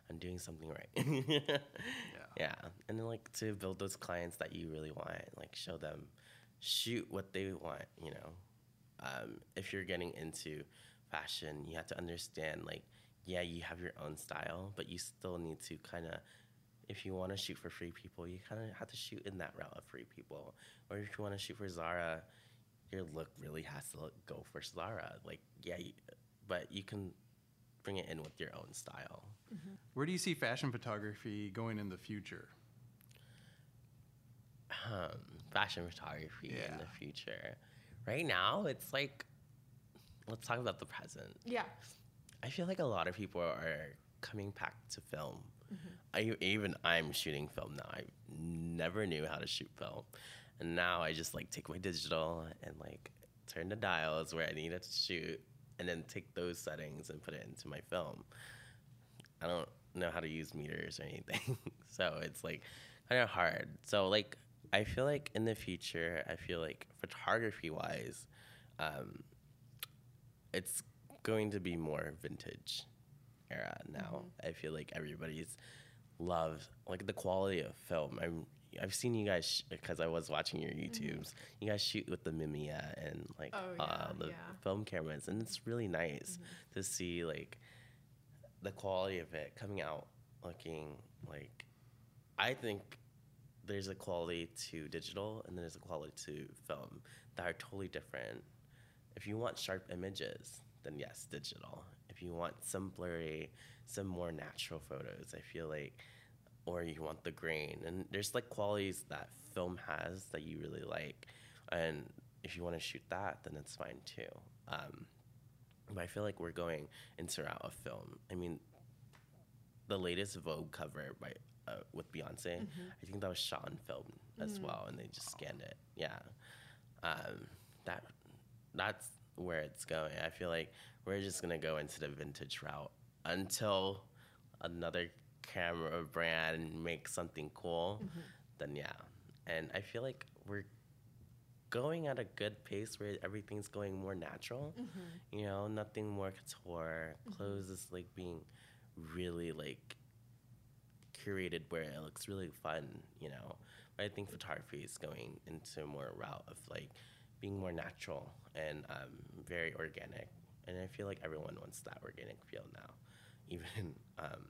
i'm 0.09 0.17
doing 0.17 0.37
something 0.37 0.69
right. 0.69 0.89
Yeah. 1.27 1.57
yeah. 2.37 2.55
And 2.87 2.99
then 2.99 3.05
like 3.07 3.31
to 3.39 3.53
build 3.53 3.79
those 3.79 3.95
clients 3.95 4.37
that 4.37 4.53
you 4.55 4.69
really 4.69 4.91
want 4.91 5.11
like 5.37 5.55
show 5.55 5.77
them 5.77 6.05
shoot 6.59 7.05
what 7.09 7.33
they 7.33 7.51
want 7.53 7.83
you 8.01 8.11
know? 8.11 8.29
Um, 9.01 9.39
if 9.55 9.73
you're 9.73 9.83
getting 9.83 10.13
into 10.19 10.63
fashion 11.11 11.65
you 11.67 11.75
have 11.75 11.87
to 11.87 11.97
understand 11.97 12.61
like 12.65 12.83
yeah 13.25 13.41
you 13.41 13.61
have 13.61 13.79
your 13.79 13.91
own 14.03 14.17
style 14.17 14.71
but 14.75 14.89
you 14.89 14.97
still 14.97 15.37
need 15.37 15.59
to 15.61 15.77
kind 15.77 16.05
of 16.05 16.15
if 16.89 17.05
you 17.05 17.13
want 17.13 17.31
to 17.31 17.37
shoot 17.37 17.57
for 17.57 17.69
free 17.69 17.91
people 17.91 18.27
you 18.27 18.39
kind 18.47 18.61
of 18.61 18.75
have 18.77 18.89
to 18.89 18.95
shoot 18.97 19.25
in 19.25 19.37
that 19.37 19.51
route 19.57 19.73
of 19.75 19.83
free 19.85 20.05
people 20.15 20.53
or 20.89 20.97
if 20.97 21.09
you 21.17 21.23
want 21.23 21.33
to 21.33 21.39
shoot 21.39 21.57
for 21.57 21.69
zara 21.69 22.21
your 22.91 23.03
look 23.13 23.29
really 23.41 23.63
has 23.63 23.89
to 23.89 23.99
look, 24.01 24.13
go 24.27 24.43
for 24.51 24.61
zara 24.61 25.15
like 25.25 25.39
yeah 25.63 25.77
you, 25.77 25.93
but 26.47 26.71
you 26.71 26.83
can 26.83 27.11
bring 27.83 27.97
it 27.97 28.07
in 28.09 28.21
with 28.21 28.39
your 28.39 28.49
own 28.55 28.71
style 28.73 29.23
Where 29.93 30.05
do 30.05 30.11
you 30.11 30.17
see 30.17 30.33
fashion 30.33 30.71
photography 30.71 31.49
going 31.51 31.77
in 31.79 31.89
the 31.89 31.97
future? 31.97 32.49
um, 34.91 35.11
fashion 35.51 35.87
photography 35.87 36.49
in 36.49 36.77
the 36.77 36.85
future. 36.99 37.57
Right 38.05 38.25
now, 38.25 38.65
it's 38.65 38.91
like, 38.91 39.25
let's 40.27 40.45
talk 40.47 40.59
about 40.59 40.79
the 40.79 40.85
present. 40.85 41.35
Yeah. 41.45 41.63
I 42.43 42.49
feel 42.49 42.67
like 42.67 42.79
a 42.79 42.85
lot 42.85 43.07
of 43.07 43.15
people 43.15 43.41
are 43.41 43.95
coming 44.21 44.51
back 44.59 44.75
to 44.91 45.01
film. 45.01 45.37
I 46.13 46.35
even 46.41 46.75
I'm 46.83 47.11
shooting 47.13 47.47
film 47.47 47.77
now. 47.77 47.89
I 47.91 48.01
never 48.37 49.07
knew 49.07 49.25
how 49.25 49.37
to 49.37 49.47
shoot 49.47 49.71
film, 49.77 50.03
and 50.59 50.75
now 50.75 51.01
I 51.01 51.13
just 51.13 51.33
like 51.33 51.49
take 51.49 51.67
my 51.69 51.79
digital 51.79 52.45
and 52.61 52.75
like 52.79 53.09
turn 53.47 53.69
the 53.69 53.75
dials 53.75 54.35
where 54.35 54.47
I 54.47 54.53
need 54.53 54.71
it 54.71 54.83
to 54.83 54.91
shoot, 54.91 55.41
and 55.79 55.87
then 55.87 56.03
take 56.07 56.31
those 56.35 56.59
settings 56.59 57.09
and 57.09 57.21
put 57.21 57.33
it 57.33 57.47
into 57.49 57.67
my 57.67 57.79
film. 57.89 58.23
I 59.41 59.47
don't 59.47 59.69
know 59.95 60.11
how 60.11 60.19
to 60.19 60.27
use 60.27 60.53
meters 60.53 60.99
or 60.99 61.03
anything, 61.03 61.57
so 61.87 62.19
it's 62.21 62.43
like 62.43 62.61
kind 63.09 63.21
of 63.21 63.29
hard. 63.29 63.69
So 63.85 64.09
like 64.09 64.37
I 64.73 64.83
feel 64.83 65.05
like 65.05 65.31
in 65.33 65.45
the 65.45 65.55
future, 65.55 66.23
I 66.29 66.35
feel 66.35 66.59
like 66.59 66.85
photography 66.97 67.71
wise, 67.71 68.27
um, 68.77 69.23
it's 70.53 70.83
going 71.23 71.51
to 71.51 71.59
be 71.59 71.75
more 71.75 72.13
vintage 72.21 72.83
era 73.51 73.79
now. 73.89 74.23
Mm-hmm. 74.23 74.49
I 74.49 74.51
feel 74.51 74.73
like 74.73 74.91
everybody's 74.95 75.57
love 76.19 76.67
like 76.87 77.05
the 77.05 77.13
quality 77.13 77.61
of 77.61 77.75
film. 77.87 78.19
I'm 78.21 78.45
I've 78.81 78.93
seen 78.93 79.13
you 79.13 79.25
guys 79.25 79.63
because 79.69 79.99
I 79.99 80.07
was 80.07 80.29
watching 80.29 80.61
your 80.61 80.71
mm-hmm. 80.71 81.05
YouTubes. 81.05 81.33
You 81.59 81.69
guys 81.69 81.81
shoot 81.81 82.09
with 82.09 82.23
the 82.23 82.31
Mamiya 82.31 82.93
and 83.05 83.27
like 83.37 83.53
Oh, 83.53 83.81
uh, 83.81 84.13
the 84.17 84.27
yeah. 84.27 84.33
film 84.63 84.83
cameras, 84.85 85.27
and 85.27 85.41
it's 85.41 85.67
really 85.67 85.87
nice 85.87 86.37
mm-hmm. 86.37 86.79
to 86.79 86.83
see 86.83 87.25
like 87.25 87.57
the 88.61 88.71
quality 88.71 89.19
of 89.19 89.33
it 89.33 89.53
coming 89.55 89.81
out 89.81 90.07
looking 90.43 90.95
like. 91.27 91.65
I 92.37 92.55
think 92.55 92.81
there's 93.65 93.87
a 93.87 93.95
quality 93.95 94.49
to 94.69 94.87
digital 94.89 95.43
and 95.47 95.55
then 95.55 95.63
there's 95.63 95.75
a 95.75 95.79
quality 95.79 96.11
to 96.25 96.45
film 96.67 97.01
that 97.35 97.45
are 97.45 97.53
totally 97.53 97.87
different. 97.87 98.43
If 99.15 99.27
you 99.27 99.37
want 99.37 99.57
sharp 99.57 99.89
images, 99.91 100.62
then 100.83 100.97
yes, 100.97 101.27
digital. 101.29 101.83
If 102.09 102.21
you 102.21 102.33
want 102.33 102.53
some 102.61 102.91
blurry, 102.95 103.49
some 103.85 104.07
more 104.07 104.31
natural 104.31 104.79
photos, 104.79 105.33
I 105.35 105.41
feel 105.41 105.67
like, 105.67 106.03
or 106.65 106.83
you 106.83 107.01
want 107.01 107.23
the 107.23 107.31
grain, 107.31 107.81
and 107.85 108.05
there's 108.11 108.33
like 108.33 108.49
qualities 108.49 109.05
that 109.09 109.29
film 109.53 109.79
has 109.87 110.25
that 110.31 110.43
you 110.43 110.59
really 110.59 110.83
like, 110.83 111.27
and 111.71 112.03
if 112.43 112.55
you 112.55 112.63
want 112.63 112.75
to 112.75 112.79
shoot 112.79 113.01
that, 113.09 113.39
then 113.43 113.55
it's 113.57 113.75
fine 113.75 113.97
too. 114.05 114.27
Um, 114.67 115.05
but 115.93 116.03
I 116.03 116.07
feel 116.07 116.23
like 116.23 116.39
we're 116.39 116.51
going 116.51 116.87
into 117.17 117.43
route 117.43 117.57
of 117.61 117.73
film. 117.73 118.17
I 118.31 118.35
mean, 118.35 118.59
the 119.87 119.97
latest 119.97 120.37
Vogue 120.37 120.71
cover 120.71 121.15
by 121.19 121.33
uh, 121.67 121.77
with 121.93 122.11
Beyonce, 122.11 122.61
I 123.01 123.05
think 123.05 123.21
that 123.21 123.29
was 123.29 123.37
shot 123.37 123.63
on 123.65 123.77
film 123.87 124.05
as 124.39 124.59
well, 124.59 124.85
and 124.87 124.97
they 124.97 125.07
just 125.13 125.31
scanned 125.31 125.61
it. 125.61 125.75
Yeah, 125.95 126.19
um, 127.03 127.47
that 127.85 128.03
that's 128.75 129.05
where 129.35 129.59
it's 129.59 129.85
going. 129.85 130.13
I 130.23 130.29
feel 130.29 130.49
like 130.49 130.71
we're 131.05 131.21
just 131.21 131.41
gonna 131.41 131.57
go 131.57 131.77
into 131.77 131.99
the 131.99 132.07
vintage 132.07 132.61
route 132.61 132.91
until 133.25 134.03
another 134.61 135.11
camera 135.41 136.03
brand 136.03 136.83
makes 136.83 137.13
something 137.13 137.51
cool. 137.53 138.01
Mm-hmm. 138.03 138.19
Then 138.59 138.75
yeah, 138.75 138.93
and 139.47 139.69
I 139.73 139.81
feel 139.81 140.01
like 140.01 140.25
we're 140.47 140.65
going 141.69 142.05
at 142.05 142.19
a 142.19 142.23
good 142.35 142.63
pace 142.65 142.99
where 142.99 143.17
everything's 143.23 143.67
going 143.67 143.99
more 143.99 144.13
natural. 144.13 144.75
Mm-hmm. 144.79 145.39
You 145.39 145.45
know, 145.45 145.67
nothing 145.67 146.07
more 146.07 146.31
couture. 146.31 147.15
Mm-hmm. 147.27 147.37
Clothes 147.37 147.69
is 147.69 147.87
like 147.91 148.05
being 148.15 148.41
really 149.15 149.51
like 149.51 149.97
curated 151.25 151.61
where 151.69 151.81
it 151.81 152.01
looks 152.03 152.27
really 152.27 152.49
fun, 152.61 152.87
you 153.19 153.29
know. 153.29 153.55
But 153.97 154.05
I 154.05 154.09
think 154.09 154.29
photography 154.29 154.79
is 154.79 154.97
going 154.97 155.39
into 155.47 155.85
more 155.87 156.13
route 156.15 156.43
of 156.47 156.57
like 156.69 156.89
being 157.43 157.59
more 157.59 157.73
natural 157.73 158.31
and 158.55 158.85
um, 158.89 159.11
very 159.45 159.73
organic. 159.75 160.29
And 160.65 160.77
I 160.79 160.87
feel 160.87 161.05
like 161.05 161.19
everyone 161.25 161.57
wants 161.59 161.81
that 161.81 161.97
organic 162.01 162.37
feel 162.45 162.63
now, 162.73 162.91
even 163.49 163.93
um, 164.17 164.45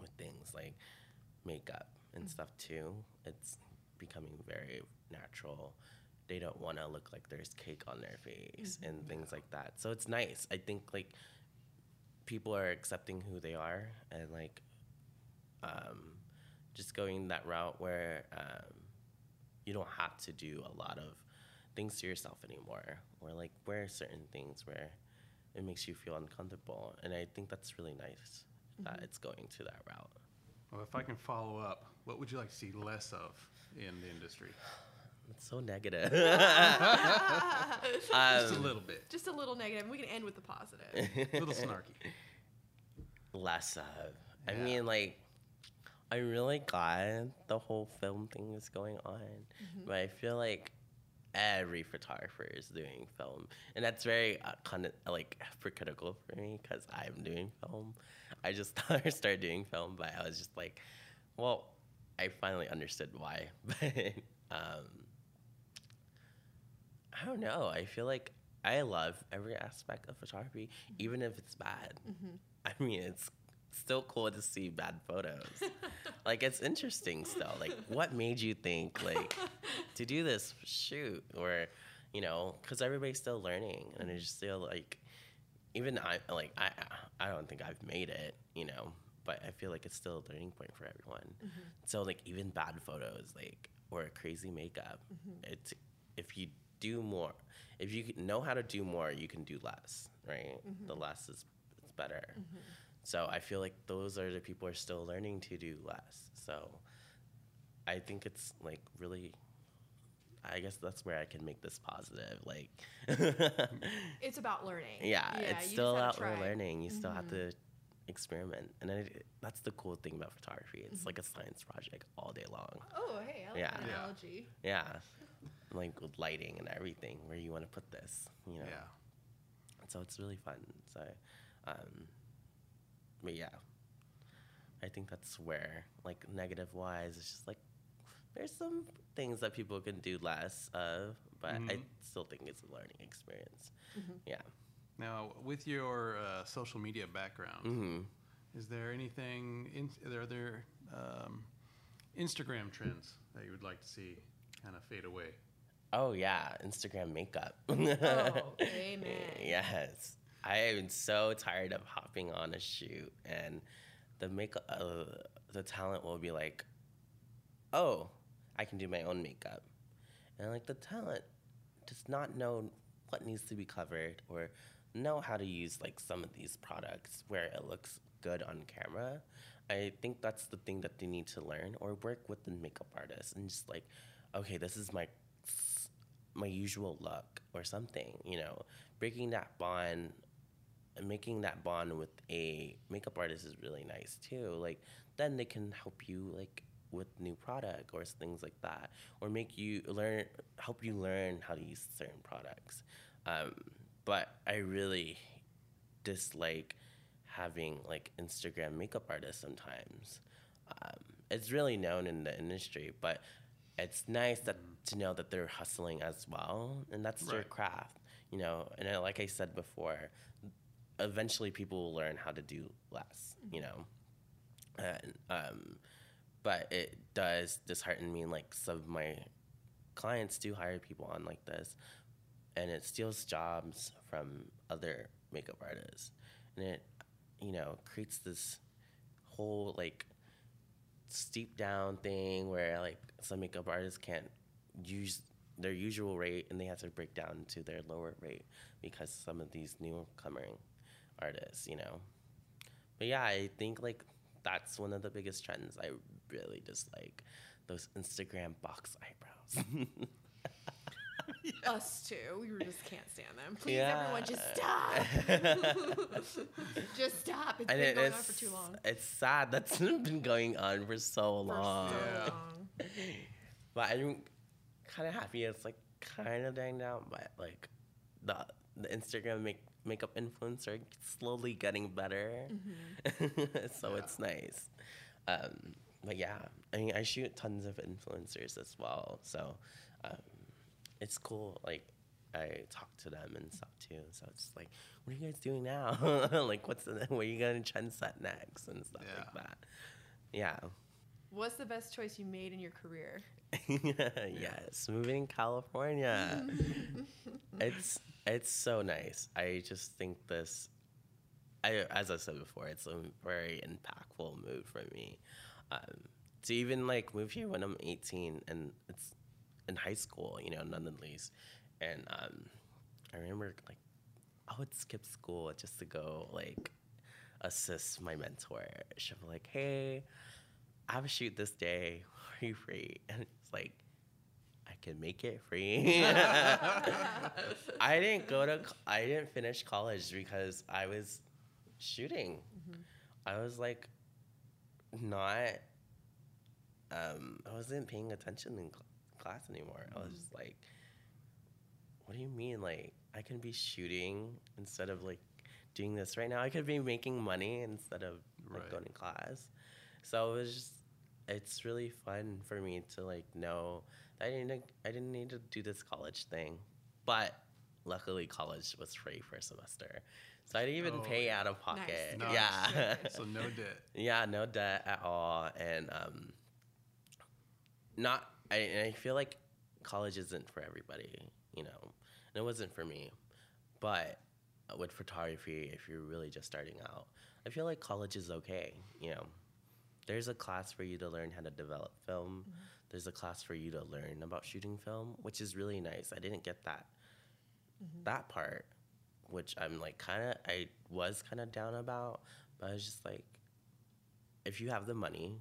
with 0.00 0.10
things 0.16 0.52
like 0.54 0.74
makeup 1.44 1.88
and 2.14 2.30
stuff 2.30 2.46
too. 2.58 2.94
It's 3.24 3.58
becoming 3.98 4.38
very 4.46 4.82
natural. 5.10 5.72
They 6.28 6.38
don't 6.38 6.60
want 6.60 6.78
to 6.78 6.86
look 6.86 7.10
like 7.12 7.28
there's 7.28 7.54
cake 7.54 7.82
on 7.88 8.00
their 8.00 8.18
face 8.22 8.78
and 8.84 9.08
things 9.08 9.32
like 9.32 9.50
that. 9.50 9.72
So 9.74 9.90
it's 9.90 10.06
nice. 10.06 10.46
I 10.52 10.58
think 10.58 10.82
like 10.94 11.10
people 12.24 12.54
are 12.54 12.70
accepting 12.70 13.20
who 13.20 13.40
they 13.40 13.54
are 13.54 13.88
and 14.12 14.30
like 14.30 14.62
um, 15.64 16.12
just 16.72 16.94
going 16.94 17.28
that 17.28 17.44
route 17.44 17.80
where 17.80 18.26
um, 18.36 18.74
you 19.64 19.72
don't 19.72 19.88
have 19.98 20.16
to 20.18 20.32
do 20.32 20.62
a 20.64 20.78
lot 20.78 20.98
of 20.98 21.14
things 21.76 22.00
to 22.00 22.06
yourself 22.06 22.38
anymore 22.44 22.98
or 23.20 23.32
like 23.32 23.52
wear 23.66 23.86
certain 23.86 24.24
things 24.32 24.66
where 24.66 24.90
it 25.54 25.62
makes 25.62 25.86
you 25.86 25.94
feel 25.94 26.16
uncomfortable 26.16 26.94
and 27.02 27.12
i 27.14 27.26
think 27.34 27.48
that's 27.48 27.78
really 27.78 27.94
nice 27.98 28.44
that 28.80 28.98
it's 29.02 29.18
going 29.18 29.46
to 29.56 29.62
that 29.62 29.80
route 29.86 30.10
Well, 30.72 30.82
if 30.82 30.94
I 30.94 31.02
can 31.02 31.16
follow 31.16 31.58
up, 31.58 31.86
what 32.04 32.18
would 32.18 32.30
you 32.32 32.36
like 32.38 32.48
to 32.50 32.54
see 32.54 32.72
less 32.72 33.12
of 33.12 33.32
in 33.78 33.94
the 34.02 34.08
industry? 34.10 34.50
it's 35.30 35.48
so 35.48 35.60
negative 35.60 36.10
Just 36.12 38.10
a 38.12 38.54
Um, 38.56 38.62
little 38.62 38.80
bit, 38.86 39.08
Just 39.10 39.26
a 39.28 39.32
little 39.32 39.54
negative. 39.56 39.88
We 39.88 39.98
can 39.98 40.08
end 40.08 40.24
with 40.24 40.34
the 40.34 40.40
positive. 40.40 40.86
a 40.94 41.38
little 41.40 41.54
snarky. 41.54 41.94
less 43.32 43.76
of 43.76 43.84
i 44.48 44.54
mean 44.54 44.86
like 44.86 45.18
I'm 46.10 46.28
really 46.30 46.60
glad 46.60 47.32
the 47.48 47.58
whole 47.58 47.86
film 48.00 48.28
thing 48.28 48.54
is 48.54 48.68
going 48.70 48.96
on 49.04 49.20
but 49.86 49.96
i 49.96 50.06
feel 50.06 50.36
like 50.36 50.70
every 51.36 51.82
photographer 51.82 52.44
is 52.44 52.66
doing 52.66 53.06
film, 53.16 53.46
and 53.74 53.84
that's 53.84 54.04
very 54.04 54.40
uh, 54.40 54.52
kind 54.64 54.86
of 54.86 54.92
like 55.08 55.36
hypocritical 55.40 56.16
for 56.26 56.36
me 56.40 56.58
because 56.62 56.86
I'm 56.92 57.22
doing 57.22 57.52
film. 57.60 57.94
I 58.42 58.52
just 58.52 58.78
started 59.10 59.40
doing 59.40 59.64
film, 59.70 59.94
but 59.96 60.12
I 60.18 60.26
was 60.26 60.38
just 60.38 60.56
like, 60.56 60.80
well, 61.36 61.68
I 62.18 62.28
finally 62.28 62.68
understood 62.68 63.10
why. 63.16 63.48
But 64.48 64.56
um, 64.56 64.84
I 67.20 67.26
don't 67.26 67.40
know. 67.40 67.66
I 67.66 67.84
feel 67.84 68.06
like 68.06 68.32
I 68.64 68.82
love 68.82 69.22
every 69.32 69.56
aspect 69.56 70.08
of 70.08 70.16
photography, 70.16 70.70
even 70.98 71.22
if 71.22 71.36
it's 71.38 71.54
bad. 71.54 71.94
I 72.64 72.70
mean, 72.82 73.02
it's 73.02 73.30
still 73.78 74.02
cool 74.02 74.30
to 74.30 74.42
see 74.42 74.68
bad 74.68 74.94
photos. 75.06 75.46
like 76.26 76.42
it's 76.42 76.60
interesting 76.60 77.24
still. 77.24 77.54
Like 77.60 77.76
what 77.88 78.12
made 78.12 78.40
you 78.40 78.54
think 78.54 79.02
like 79.04 79.34
to 79.96 80.04
do 80.04 80.24
this 80.24 80.54
shoot 80.64 81.24
or 81.36 81.66
you 82.12 82.20
know, 82.20 82.54
cuz 82.62 82.80
everybody's 82.80 83.18
still 83.18 83.40
learning 83.40 83.94
and 83.98 84.10
it's 84.10 84.30
still 84.30 84.58
like 84.58 84.98
even 85.74 85.98
I 85.98 86.18
like 86.32 86.52
I 86.56 86.70
I 87.20 87.28
don't 87.28 87.48
think 87.48 87.62
I've 87.62 87.82
made 87.82 88.08
it, 88.08 88.34
you 88.54 88.64
know, 88.64 88.92
but 89.24 89.42
I 89.46 89.50
feel 89.50 89.70
like 89.70 89.84
it's 89.84 89.96
still 89.96 90.24
a 90.26 90.32
learning 90.32 90.52
point 90.52 90.74
for 90.74 90.86
everyone. 90.86 91.34
Mm-hmm. 91.44 91.60
So 91.86 92.02
like 92.02 92.20
even 92.24 92.48
bad 92.50 92.80
photos 92.82 93.32
like 93.34 93.68
or 93.90 94.08
crazy 94.14 94.50
makeup, 94.50 95.00
mm-hmm. 95.12 95.52
it's 95.52 95.74
if 96.16 96.36
you 96.36 96.48
do 96.80 97.02
more, 97.02 97.34
if 97.78 97.92
you 97.92 98.12
know 98.16 98.40
how 98.40 98.54
to 98.54 98.62
do 98.62 98.84
more, 98.84 99.10
you 99.10 99.28
can 99.28 99.44
do 99.44 99.58
less, 99.62 100.08
right? 100.26 100.58
Mm-hmm. 100.66 100.86
The 100.86 100.94
less 100.94 101.28
is 101.28 101.44
it's 101.82 101.92
better. 101.92 102.22
So 103.06 103.28
I 103.30 103.38
feel 103.38 103.60
like 103.60 103.74
those 103.86 104.18
are 104.18 104.32
the 104.32 104.40
people 104.40 104.66
who 104.66 104.72
are 104.72 104.74
still 104.74 105.06
learning 105.06 105.38
to 105.42 105.56
do 105.56 105.76
less. 105.84 106.30
So 106.34 106.70
I 107.86 108.00
think 108.00 108.26
it's 108.26 108.52
like 108.60 108.80
really 108.98 109.32
I 110.44 110.58
guess 110.58 110.76
that's 110.76 111.04
where 111.06 111.16
I 111.18 111.24
can 111.24 111.44
make 111.44 111.60
this 111.60 111.78
positive. 111.86 112.40
Like 112.44 112.70
It's 114.20 114.38
about 114.38 114.66
learning. 114.66 115.00
yeah, 115.02 115.38
you 115.38 115.44
it's 115.46 115.68
still 115.70 115.92
gotta 115.94 116.04
out 116.06 116.16
try. 116.16 116.32
Mm-hmm. 116.32 116.40
learning. 116.42 116.82
You 116.82 116.90
still 116.90 117.12
have 117.12 117.28
to 117.30 117.52
experiment. 118.08 118.72
And 118.80 118.90
then 118.90 118.98
it, 118.98 119.24
that's 119.40 119.60
the 119.60 119.70
cool 119.72 119.94
thing 119.96 120.14
about 120.16 120.32
photography. 120.34 120.82
It's 120.84 120.98
Mm-hmm. 121.00 121.06
like 121.06 121.18
a 121.20 121.22
science 121.22 121.62
project 121.62 122.06
all 122.18 122.32
day 122.32 122.44
long. 122.50 122.74
Oh, 122.96 123.20
hey, 123.24 123.46
I 123.48 123.52
like 123.52 123.60
Yeah. 123.60 123.70
that 123.70 124.16
Yeah. 124.24 124.40
Yeah. 124.64 124.82
Like 125.72 126.00
with 126.00 126.18
lighting 126.18 126.56
and 126.58 126.68
everything, 126.68 127.18
where 127.26 127.36
you 127.38 127.52
want 127.52 127.62
to 127.62 127.68
put 127.68 127.88
this, 127.92 128.28
you 128.46 128.54
know. 128.58 128.66
Yeah. 128.66 128.88
So 129.88 130.00
it's 130.00 130.18
really 130.18 130.36
fun. 130.36 130.56
So, 130.92 131.00
um, 131.68 132.06
but 133.22 133.34
yeah, 133.34 133.48
I 134.82 134.88
think 134.88 135.08
that's 135.10 135.38
where, 135.38 135.86
like, 136.04 136.24
negative 136.32 136.68
wise, 136.74 137.16
it's 137.16 137.30
just 137.30 137.46
like 137.46 137.58
there's 138.34 138.52
some 138.52 138.84
things 139.14 139.40
that 139.40 139.54
people 139.54 139.80
can 139.80 139.98
do 140.00 140.18
less 140.20 140.70
of, 140.74 141.16
but 141.40 141.54
I 141.54 141.76
Mhm. 141.76 141.82
still 142.00 142.24
think 142.24 142.42
it's 142.46 142.62
a 142.62 142.72
learning 142.72 142.98
experience. 143.00 143.72
Mm-hmm. 143.98 144.12
Yeah. 144.26 144.42
Now, 144.98 145.32
with 145.42 145.66
your 145.66 146.18
uh, 146.18 146.44
social 146.44 146.78
media 146.80 147.06
background, 147.06 147.64
hmm 147.64 148.00
is 148.54 148.66
there 148.68 148.90
anything? 148.92 149.70
In, 149.74 149.90
are 150.10 150.24
there 150.26 150.64
um, 150.94 151.44
Instagram 152.18 152.70
trends 152.70 153.14
that 153.34 153.44
you 153.44 153.50
would 153.50 153.62
like 153.62 153.80
to 153.82 153.88
see 153.88 154.16
kind 154.62 154.74
of 154.76 154.82
fade 154.84 155.04
away? 155.04 155.34
Oh 155.92 156.12
yeah, 156.12 156.56
Instagram 156.64 157.12
makeup. 157.12 157.56
Oh, 157.68 158.54
amen. 158.62 159.06
yes, 159.40 160.16
I 160.46 160.58
am 160.58 160.88
so 160.88 161.34
tired 161.34 161.72
of 161.72 161.80
hopping 161.84 162.30
on 162.30 162.54
a 162.54 162.60
shoot 162.60 163.12
and 163.24 163.60
the 164.20 164.28
makeup, 164.28 164.64
uh, 164.68 165.04
the 165.52 165.62
talent 165.62 166.04
will 166.04 166.18
be 166.18 166.30
like, 166.30 166.64
"Oh, 167.72 168.10
I 168.56 168.64
can 168.64 168.78
do 168.78 168.86
my 168.86 169.02
own 169.02 169.22
makeup," 169.22 169.62
and 170.38 170.50
like 170.50 170.66
the 170.66 170.74
talent 170.74 171.24
does 171.86 172.08
not 172.08 172.36
know 172.36 172.70
what 173.08 173.26
needs 173.26 173.42
to 173.44 173.54
be 173.54 173.64
covered 173.64 174.22
or 174.28 174.50
know 174.94 175.20
how 175.20 175.36
to 175.36 175.44
use 175.44 175.80
like 175.80 175.98
some 176.00 176.22
of 176.24 176.32
these 176.34 176.56
products 176.58 177.24
where 177.28 177.46
it 177.46 177.64
looks 177.64 178.00
good 178.22 178.42
on 178.42 178.62
camera. 178.66 179.22
I 179.68 179.92
think 180.00 180.20
that's 180.20 180.44
the 180.46 180.58
thing 180.58 180.80
that 180.82 180.98
they 180.98 181.06
need 181.06 181.26
to 181.28 181.40
learn 181.42 181.74
or 181.80 181.94
work 181.94 182.28
with 182.28 182.44
the 182.44 182.52
makeup 182.52 182.86
artist 182.96 183.34
and 183.34 183.48
just 183.48 183.68
like, 183.68 183.84
okay, 184.34 184.58
this 184.58 184.76
is 184.76 184.92
my 184.92 185.08
my 186.34 186.46
usual 186.46 186.98
look 187.00 187.40
or 187.54 187.64
something, 187.64 188.18
you 188.24 188.38
know, 188.38 188.62
breaking 188.98 189.30
that 189.30 189.56
bond 189.58 190.12
making 191.04 191.42
that 191.42 191.62
bond 191.64 191.92
with 191.92 192.10
a 192.30 192.76
makeup 192.90 193.18
artist 193.18 193.44
is 193.44 193.54
really 193.62 193.84
nice 193.84 194.16
too. 194.22 194.50
Like 194.60 194.82
then 195.16 195.36
they 195.36 195.44
can 195.44 195.72
help 195.72 196.08
you 196.08 196.32
like 196.36 196.62
with 196.92 197.08
new 197.20 197.34
product 197.34 197.90
or 197.92 198.04
things 198.04 198.42
like 198.42 198.58
that, 198.62 198.90
or 199.20 199.28
make 199.28 199.58
you 199.58 199.82
learn, 199.86 200.24
help 200.58 200.84
you 200.84 200.94
learn 200.94 201.40
how 201.46 201.54
to 201.54 201.62
use 201.62 201.84
certain 201.98 202.20
products. 202.22 202.82
Um, 203.26 203.52
but 204.04 204.28
I 204.46 204.56
really 204.56 205.18
dislike 206.04 206.76
having 207.24 207.80
like 207.86 208.12
Instagram 208.20 208.76
makeup 208.76 209.04
artists 209.10 209.42
sometimes. 209.42 210.20
Um, 210.70 211.00
it's 211.30 211.50
really 211.50 211.76
known 211.76 212.06
in 212.06 212.24
the 212.24 212.38
industry, 212.38 212.92
but 213.00 213.20
it's 213.78 214.04
nice 214.06 214.40
that 214.40 214.56
to 214.86 214.96
know 214.96 215.12
that 215.12 215.30
they're 215.30 215.48
hustling 215.48 216.02
as 216.02 216.26
well, 216.28 216.86
and 216.92 217.04
that's 217.04 217.22
their 217.22 217.42
craft, 217.42 217.98
you 218.30 218.38
know. 218.38 218.68
And 218.78 218.88
uh, 218.88 219.00
like 219.00 219.20
I 219.20 219.26
said 219.26 219.54
before, 219.54 220.10
eventually 220.98 221.50
people 221.50 221.84
will 221.84 221.94
learn 221.94 222.16
how 222.16 222.30
to 222.30 222.42
do 222.42 222.70
less, 222.90 223.36
you 223.50 223.60
know. 223.60 223.84
And 224.78 225.14
um, 225.30 225.76
but 226.42 226.68
it 226.70 226.96
does 227.14 227.58
dishearten 227.66 228.12
me. 228.12 228.26
Like 228.26 228.54
some 228.54 228.76
of 228.76 228.88
my 228.88 229.16
clients 229.94 230.38
do 230.38 230.54
hire 230.54 230.78
people 230.78 231.10
on 231.12 231.24
like 231.24 231.44
this, 231.44 231.76
and 232.56 232.70
it 232.70 232.84
steals 232.84 233.24
jobs 233.24 233.92
from 234.08 234.44
other 234.70 235.08
makeup 235.32 235.56
artists, 235.60 236.10
and 236.56 236.66
it, 236.66 236.82
you 237.40 237.52
know, 237.52 237.78
creates 237.84 238.18
this 238.18 238.58
whole 239.24 239.74
like 239.76 240.06
steep 241.08 241.56
down 241.56 241.96
thing 241.98 242.48
where 242.50 242.80
like 242.80 242.98
some 243.20 243.40
makeup 243.40 243.68
artists 243.68 243.98
can't 243.98 244.30
use 244.84 245.22
their 245.58 245.72
usual 245.72 246.16
rate 246.18 246.46
and 246.50 246.60
they 246.60 246.66
have 246.66 246.78
to 246.78 246.88
break 246.88 247.14
down 247.14 247.44
to 247.48 247.62
their 247.62 247.80
lower 247.88 248.14
rate 248.20 248.44
because 248.82 249.10
some 249.10 249.40
of 249.40 249.50
these 249.52 249.76
newcoming 249.80 250.58
artists, 251.20 251.66
you 251.66 251.76
know. 251.76 252.00
But 252.98 253.08
yeah, 253.08 253.22
I 253.24 253.50
think 253.58 253.82
like 253.82 254.02
that's 254.42 254.78
one 254.78 254.92
of 254.92 255.02
the 255.02 255.10
biggest 255.10 255.44
trends. 255.44 255.76
I 255.82 255.90
really 256.30 256.62
dislike 256.64 257.22
those 257.66 257.88
Instagram 257.98 258.54
box 258.62 258.96
eyebrows. 259.02 259.64
Us 261.66 262.08
too. 262.08 262.40
We 262.58 262.64
just 262.64 262.84
can't 262.84 263.08
stand 263.12 263.36
them. 263.36 263.56
Please, 263.56 263.74
Yeah. 263.76 264.00
everyone, 264.00 264.24
just 264.24 264.56
stop. 264.56 265.04
just 266.96 267.20
stop. 267.20 267.60
It's 267.60 267.70
and 267.70 267.80
been 267.80 267.88
it- 267.88 267.94
going 267.94 268.12
on 268.12 268.18
it's, 268.18 268.26
for 268.32 268.38
too 268.40 268.50
long. 268.50 268.76
it's 268.84 269.04
sad 269.04 269.50
that's 269.52 269.78
been 269.78 270.20
going 270.22 270.56
on 270.56 270.86
for 270.86 270.98
so 270.98 271.22
For 271.44 271.52
long. 271.54 271.90
so 271.90 271.96
Yeah. 272.14 272.28
long. 272.28 272.68
But 273.74 273.90
I'm 273.90 274.22
kind 274.88 275.08
of 275.08 275.14
happy 275.14 275.44
it's 275.44 275.64
like 275.64 275.76
kind 276.00 276.44
of 276.46 276.54
dying 276.54 276.78
down. 276.78 277.04
But 277.10 277.30
like 277.38 277.68
the 278.24 278.46
the 278.76 278.88
Instagram 278.88 279.42
make 279.42 279.58
makeup 279.86 280.16
influencer 280.16 280.80
slowly 281.18 281.54
getting 281.54 281.88
better, 281.88 282.48
so 283.80 283.90
Yeah. 283.92 283.96
it's 283.98 284.18
nice. 284.18 284.68
Um, 285.28 285.74
but 286.04 286.16
yeah, 286.16 286.38
I 286.72 286.76
mean, 286.76 286.92
I 286.94 287.02
shoot 287.02 287.34
tons 287.36 287.66
of 287.66 287.76
influencers 287.78 288.58
as 288.58 288.76
well, 288.78 289.18
so 289.22 289.56
um, 290.04 290.16
it's 291.00 291.18
cool. 291.18 291.60
Like 291.64 291.86
I 292.34 292.64
talk 292.70 292.88
to 293.04 293.10
them 293.10 293.34
and 293.36 293.52
stuff 293.52 293.70
too. 293.88 294.00
So 294.10 294.26
it's 294.30 294.52
like, 294.56 294.68
what 295.04 295.12
are 295.14 295.18
you 295.18 295.26
guys 295.26 295.40
doing 295.40 295.62
now? 295.64 295.96
like, 296.46 296.68
what's 296.68 296.84
the, 296.84 297.06
what 297.08 297.20
are 297.20 297.24
you 297.28 297.38
gonna 297.40 297.60
trend 297.62 297.92
set 297.92 298.20
next 298.20 298.68
and 298.68 298.84
stuff 298.84 299.02
like 299.18 299.34
that. 299.34 299.58
Yeah. 300.32 300.56
What's 301.36 301.56
the 301.56 301.66
best 301.66 301.94
choice 301.94 302.18
you 302.18 302.24
made 302.24 302.54
in 302.54 302.60
your 302.60 302.70
career? 302.70 303.20
yes, 303.68 304.88
moving 304.88 305.26
to 305.26 305.34
California. 305.34 306.46
it's 307.60 308.00
it's 308.26 308.50
so 308.50 308.80
nice. 308.80 309.28
I 309.36 309.62
just 309.62 309.92
think 309.98 310.16
this. 310.28 310.70
I 311.62 311.84
as 311.90 312.10
I 312.10 312.16
said 312.16 312.38
before, 312.38 312.68
it's 312.68 312.86
a 312.86 313.02
very 313.22 313.60
impactful 313.68 314.42
move 314.46 314.64
for 314.64 314.82
me. 314.94 315.18
Um, 315.70 316.08
to 316.44 316.54
even 316.54 316.86
like 316.86 317.14
move 317.14 317.32
here 317.32 317.48
when 317.48 317.62
I'm 317.62 317.76
18 317.80 318.40
and 318.48 318.72
it's 318.88 319.14
in 319.68 319.76
high 319.76 319.92
school, 319.92 320.38
you 320.42 320.50
know, 320.50 320.62
none 320.64 320.84
the 320.84 320.94
least. 321.02 321.32
And 321.82 322.02
um, 322.18 322.46
I 323.12 323.18
remember 323.18 323.54
like 323.68 323.78
I 324.48 324.54
would 324.58 324.74
skip 324.74 325.04
school 325.04 325.52
just 325.54 325.78
to 325.80 325.84
go 325.84 326.30
like 326.32 326.70
assist 327.42 328.00
my 328.00 328.16
mentor. 328.16 328.64
She'd 328.96 329.20
be 329.20 329.26
like, 329.28 329.46
"Hey, 329.52 330.04
I 330.88 330.92
have 330.94 331.04
a 331.04 331.08
shoot 331.08 331.36
this 331.36 331.50
day. 331.50 332.02
Are 332.42 332.44
you 332.46 332.54
free?" 332.54 332.96
And 333.08 333.22
it's 333.22 333.52
like, 333.52 333.72
I 334.68 334.72
can 334.82 335.00
make 335.00 335.24
it 335.24 335.40
free. 335.48 336.04
I 337.80 338.00
didn't 338.00 338.26
go 338.28 338.46
to. 338.46 338.60
I 338.86 339.04
didn't 339.06 339.32
finish 339.32 339.62
college 339.62 340.12
because 340.12 340.64
I 340.68 340.86
was 340.86 341.20
shooting. 341.78 342.38
I 343.26 343.38
was 343.38 343.58
like, 343.58 343.88
not. 345.00 345.48
Um, 346.92 347.40
I 347.50 347.52
wasn't 347.52 347.88
paying 347.88 348.12
attention 348.12 348.52
in 348.58 348.70
cl- 348.70 348.84
class 349.18 349.42
anymore. 349.50 349.86
I 349.96 349.98
was 349.98 350.12
just 350.12 350.32
like, 350.34 350.56
what 352.04 352.16
do 352.16 352.22
you 352.22 352.28
mean? 352.28 352.60
Like, 352.60 352.92
I 353.14 353.22
can 353.22 353.38
be 353.38 353.50
shooting 353.50 354.36
instead 354.56 354.88
of 354.88 355.02
like 355.02 355.18
doing 355.74 355.94
this 355.96 356.16
right 356.16 356.28
now. 356.30 356.40
I 356.40 356.48
could 356.48 356.64
be 356.64 356.78
making 356.78 357.20
money 357.20 357.62
instead 357.62 358.02
of 358.04 358.14
like 358.50 358.62
Right. 358.62 358.70
going 358.70 358.84
to 358.84 358.92
class. 358.92 359.48
So 360.08 360.34
it 360.34 360.36
was 360.36 360.54
just, 360.54 360.72
it's 361.26 361.64
really 361.64 361.90
fun 361.90 362.38
for 362.48 362.60
me 362.60 362.80
to 362.94 363.02
like 363.04 363.24
know 363.34 363.82
that 364.20 364.28
I 364.28 364.30
didn't, 364.30 364.62
I 364.84 364.88
didn't 364.92 365.10
need 365.10 365.30
to 365.30 365.40
do 365.50 365.62
this 365.64 365.82
college 365.82 366.26
thing. 366.26 366.58
But 367.04 367.34
luckily, 367.84 368.26
college 368.26 368.76
was 368.78 368.94
free 368.94 369.20
for 369.28 369.34
a 369.34 369.42
semester. 369.42 370.02
So 370.44 370.60
I 370.60 370.64
didn't 370.64 370.78
even 370.78 370.94
Oh, 370.94 371.00
pay 371.00 371.28
out 371.28 371.48
of 371.48 371.60
pocket. 371.60 372.18
Nice. 372.20 372.32
Yeah. 372.32 372.94
So 373.10 373.24
no 373.24 373.42
debt. 373.50 373.78
Yeah, 373.96 374.26
no 374.26 374.46
debt 374.46 374.82
at 374.86 375.00
all, 375.02 375.50
and 375.58 375.88
um, 375.90 376.32
not. 377.96 378.30
I, 378.52 378.56
and 378.56 378.86
I 378.86 378.92
feel 378.92 379.14
like 379.14 379.38
college 379.82 380.18
isn't 380.18 380.48
for 380.50 380.62
everybody, 380.62 381.10
you 381.56 381.64
know, 381.64 381.80
and 381.82 382.36
it 382.36 382.44
wasn't 382.44 382.72
for 382.72 382.84
me. 382.84 383.12
But 383.80 384.18
with 384.78 384.92
photography, 384.92 385.68
if 385.72 385.88
you're 385.88 386.02
really 386.02 386.30
just 386.30 386.46
starting 386.46 386.76
out, 386.88 387.06
I 387.44 387.50
feel 387.50 387.64
like 387.64 387.80
college 387.80 388.14
is 388.14 388.30
okay. 388.30 388.74
You 389.00 389.10
know, 389.10 389.26
there's 390.06 390.28
a 390.28 390.34
class 390.34 390.72
for 390.72 390.84
you 390.84 390.98
to 390.98 391.08
learn 391.08 391.30
how 391.30 391.42
to 391.42 391.50
develop 391.50 391.92
film. 392.06 392.44
Mm-hmm. 392.48 392.60
There's 392.90 393.06
a 393.06 393.12
class 393.12 393.42
for 393.42 393.54
you 393.54 393.70
to 393.72 393.82
learn 393.84 394.22
about 394.22 394.46
shooting 394.46 394.78
film, 394.78 395.16
which 395.22 395.40
is 395.40 395.56
really 395.56 395.80
nice. 395.80 396.12
I 396.16 396.20
didn't 396.20 396.44
get 396.44 396.64
that 396.64 396.86
mm-hmm. 397.82 398.04
that 398.04 398.28
part, 398.28 398.66
which 399.28 399.54
I'm 399.58 399.80
like 399.80 399.98
kind 399.98 400.30
of 400.30 400.36
I 400.46 400.68
was 400.90 401.22
kind 401.28 401.40
of 401.40 401.52
down 401.52 401.74
about, 401.74 402.20
but 402.58 402.70
I 402.70 402.72
was 402.72 402.84
just 402.84 403.04
like, 403.04 403.24
if 404.44 404.60
you 404.60 404.70
have 404.70 404.86
the 404.86 404.94
money, 404.94 405.34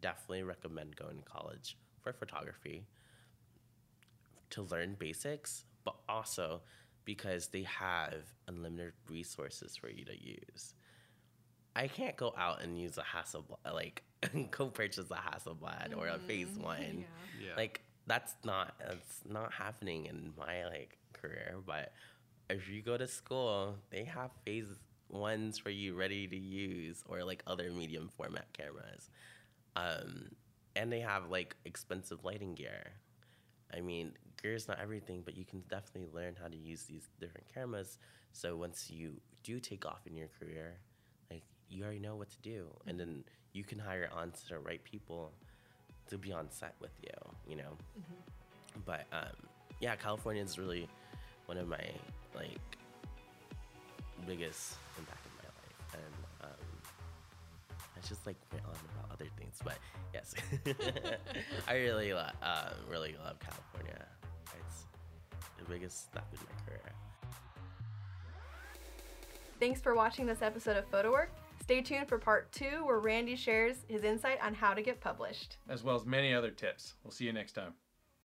definitely 0.00 0.42
recommend 0.42 0.96
going 0.96 1.18
to 1.18 1.24
college 1.24 1.76
for 2.00 2.12
photography 2.12 2.86
to 4.50 4.62
learn 4.62 4.96
basics, 4.98 5.64
but 5.84 5.94
also 6.08 6.62
because 7.04 7.48
they 7.48 7.62
have 7.62 8.34
unlimited 8.46 8.92
resources 9.08 9.76
for 9.76 9.88
you 9.88 10.04
to 10.04 10.20
use. 10.20 10.74
I 11.74 11.88
can't 11.88 12.16
go 12.16 12.34
out 12.36 12.62
and 12.62 12.78
use 12.78 12.98
a 12.98 13.02
Hasselblad, 13.02 13.72
like 13.72 14.02
go 14.50 14.66
purchase 14.66 15.10
a 15.10 15.14
Hasselblad 15.14 15.96
or 15.96 16.08
a 16.08 16.18
Phase 16.18 16.48
One. 16.60 16.78
Yeah. 16.80 17.46
Yeah. 17.46 17.56
Like 17.56 17.80
that's 18.06 18.34
not 18.44 18.74
that's 18.78 19.20
not 19.28 19.52
happening 19.52 20.06
in 20.06 20.32
my 20.38 20.66
like 20.66 20.98
career. 21.12 21.56
But 21.66 21.92
if 22.50 22.68
you 22.68 22.82
go 22.82 22.96
to 22.96 23.08
school, 23.08 23.78
they 23.90 24.04
have 24.04 24.30
phase 24.44 24.66
ones 25.08 25.58
for 25.58 25.70
you 25.70 25.94
ready 25.94 26.26
to 26.26 26.36
use 26.36 27.02
or 27.08 27.24
like 27.24 27.42
other 27.46 27.70
medium 27.70 28.08
format 28.16 28.46
cameras. 28.52 29.10
Um, 29.76 30.30
and 30.76 30.92
they 30.92 31.00
have 31.00 31.30
like 31.30 31.56
expensive 31.64 32.24
lighting 32.24 32.54
gear. 32.54 32.92
I 33.74 33.80
mean, 33.80 34.12
gear 34.42 34.54
is 34.54 34.68
not 34.68 34.78
everything, 34.80 35.22
but 35.24 35.36
you 35.36 35.44
can 35.44 35.62
definitely 35.68 36.08
learn 36.12 36.36
how 36.40 36.48
to 36.48 36.56
use 36.56 36.84
these 36.84 37.08
different 37.20 37.46
cameras. 37.52 37.98
So 38.32 38.56
once 38.56 38.90
you 38.90 39.20
do 39.42 39.60
take 39.60 39.86
off 39.86 40.06
in 40.06 40.16
your 40.16 40.28
career, 40.38 40.76
like 40.76 40.91
you 41.72 41.82
already 41.82 41.98
know 41.98 42.14
what 42.14 42.30
to 42.30 42.38
do, 42.42 42.66
and 42.86 43.00
then 43.00 43.24
you 43.52 43.64
can 43.64 43.78
hire 43.78 44.08
on 44.14 44.30
to 44.30 44.48
the 44.48 44.58
right 44.58 44.82
people 44.84 45.32
to 46.08 46.18
be 46.18 46.32
on 46.32 46.50
set 46.50 46.74
with 46.80 46.92
you. 47.02 47.10
You 47.48 47.56
know. 47.56 47.76
But 48.84 49.06
um, 49.12 49.36
yeah, 49.80 49.96
California 49.96 50.42
is 50.42 50.58
really 50.58 50.88
one 51.46 51.58
of 51.58 51.66
my 51.68 51.84
like 52.34 52.58
biggest 54.26 54.74
impact 54.98 55.26
in 55.26 55.32
my 55.38 55.48
life, 55.48 55.94
and 55.94 56.50
um, 56.50 56.82
I 57.96 58.06
just 58.06 58.26
like 58.26 58.36
went 58.52 58.64
on 58.66 58.74
about 58.94 59.12
other 59.12 59.28
things. 59.38 59.58
But 59.64 59.78
yes, 60.12 60.34
I 61.68 61.74
really 61.74 62.12
lo- 62.12 62.26
uh, 62.42 62.70
really 62.90 63.14
love 63.24 63.38
California. 63.40 64.06
It's 64.60 64.84
the 65.58 65.64
biggest 65.64 66.04
step 66.04 66.26
in 66.32 66.38
my 66.38 66.66
career. 66.66 66.92
Thanks 69.58 69.80
for 69.80 69.94
watching 69.94 70.26
this 70.26 70.42
episode 70.42 70.76
of 70.76 70.90
Photowrk. 70.90 71.28
Stay 71.72 71.80
tuned 71.80 72.06
for 72.06 72.18
part 72.18 72.52
two, 72.52 72.84
where 72.84 72.98
Randy 72.98 73.34
shares 73.34 73.86
his 73.88 74.04
insight 74.04 74.38
on 74.42 74.52
how 74.52 74.74
to 74.74 74.82
get 74.82 75.00
published. 75.00 75.56
as 75.70 75.82
well 75.82 75.96
as 75.96 76.04
many 76.04 76.34
other 76.34 76.50
tips. 76.50 76.92
We'll 77.02 77.12
see 77.12 77.24
you 77.24 77.32
next 77.32 77.52
time. 77.52 77.72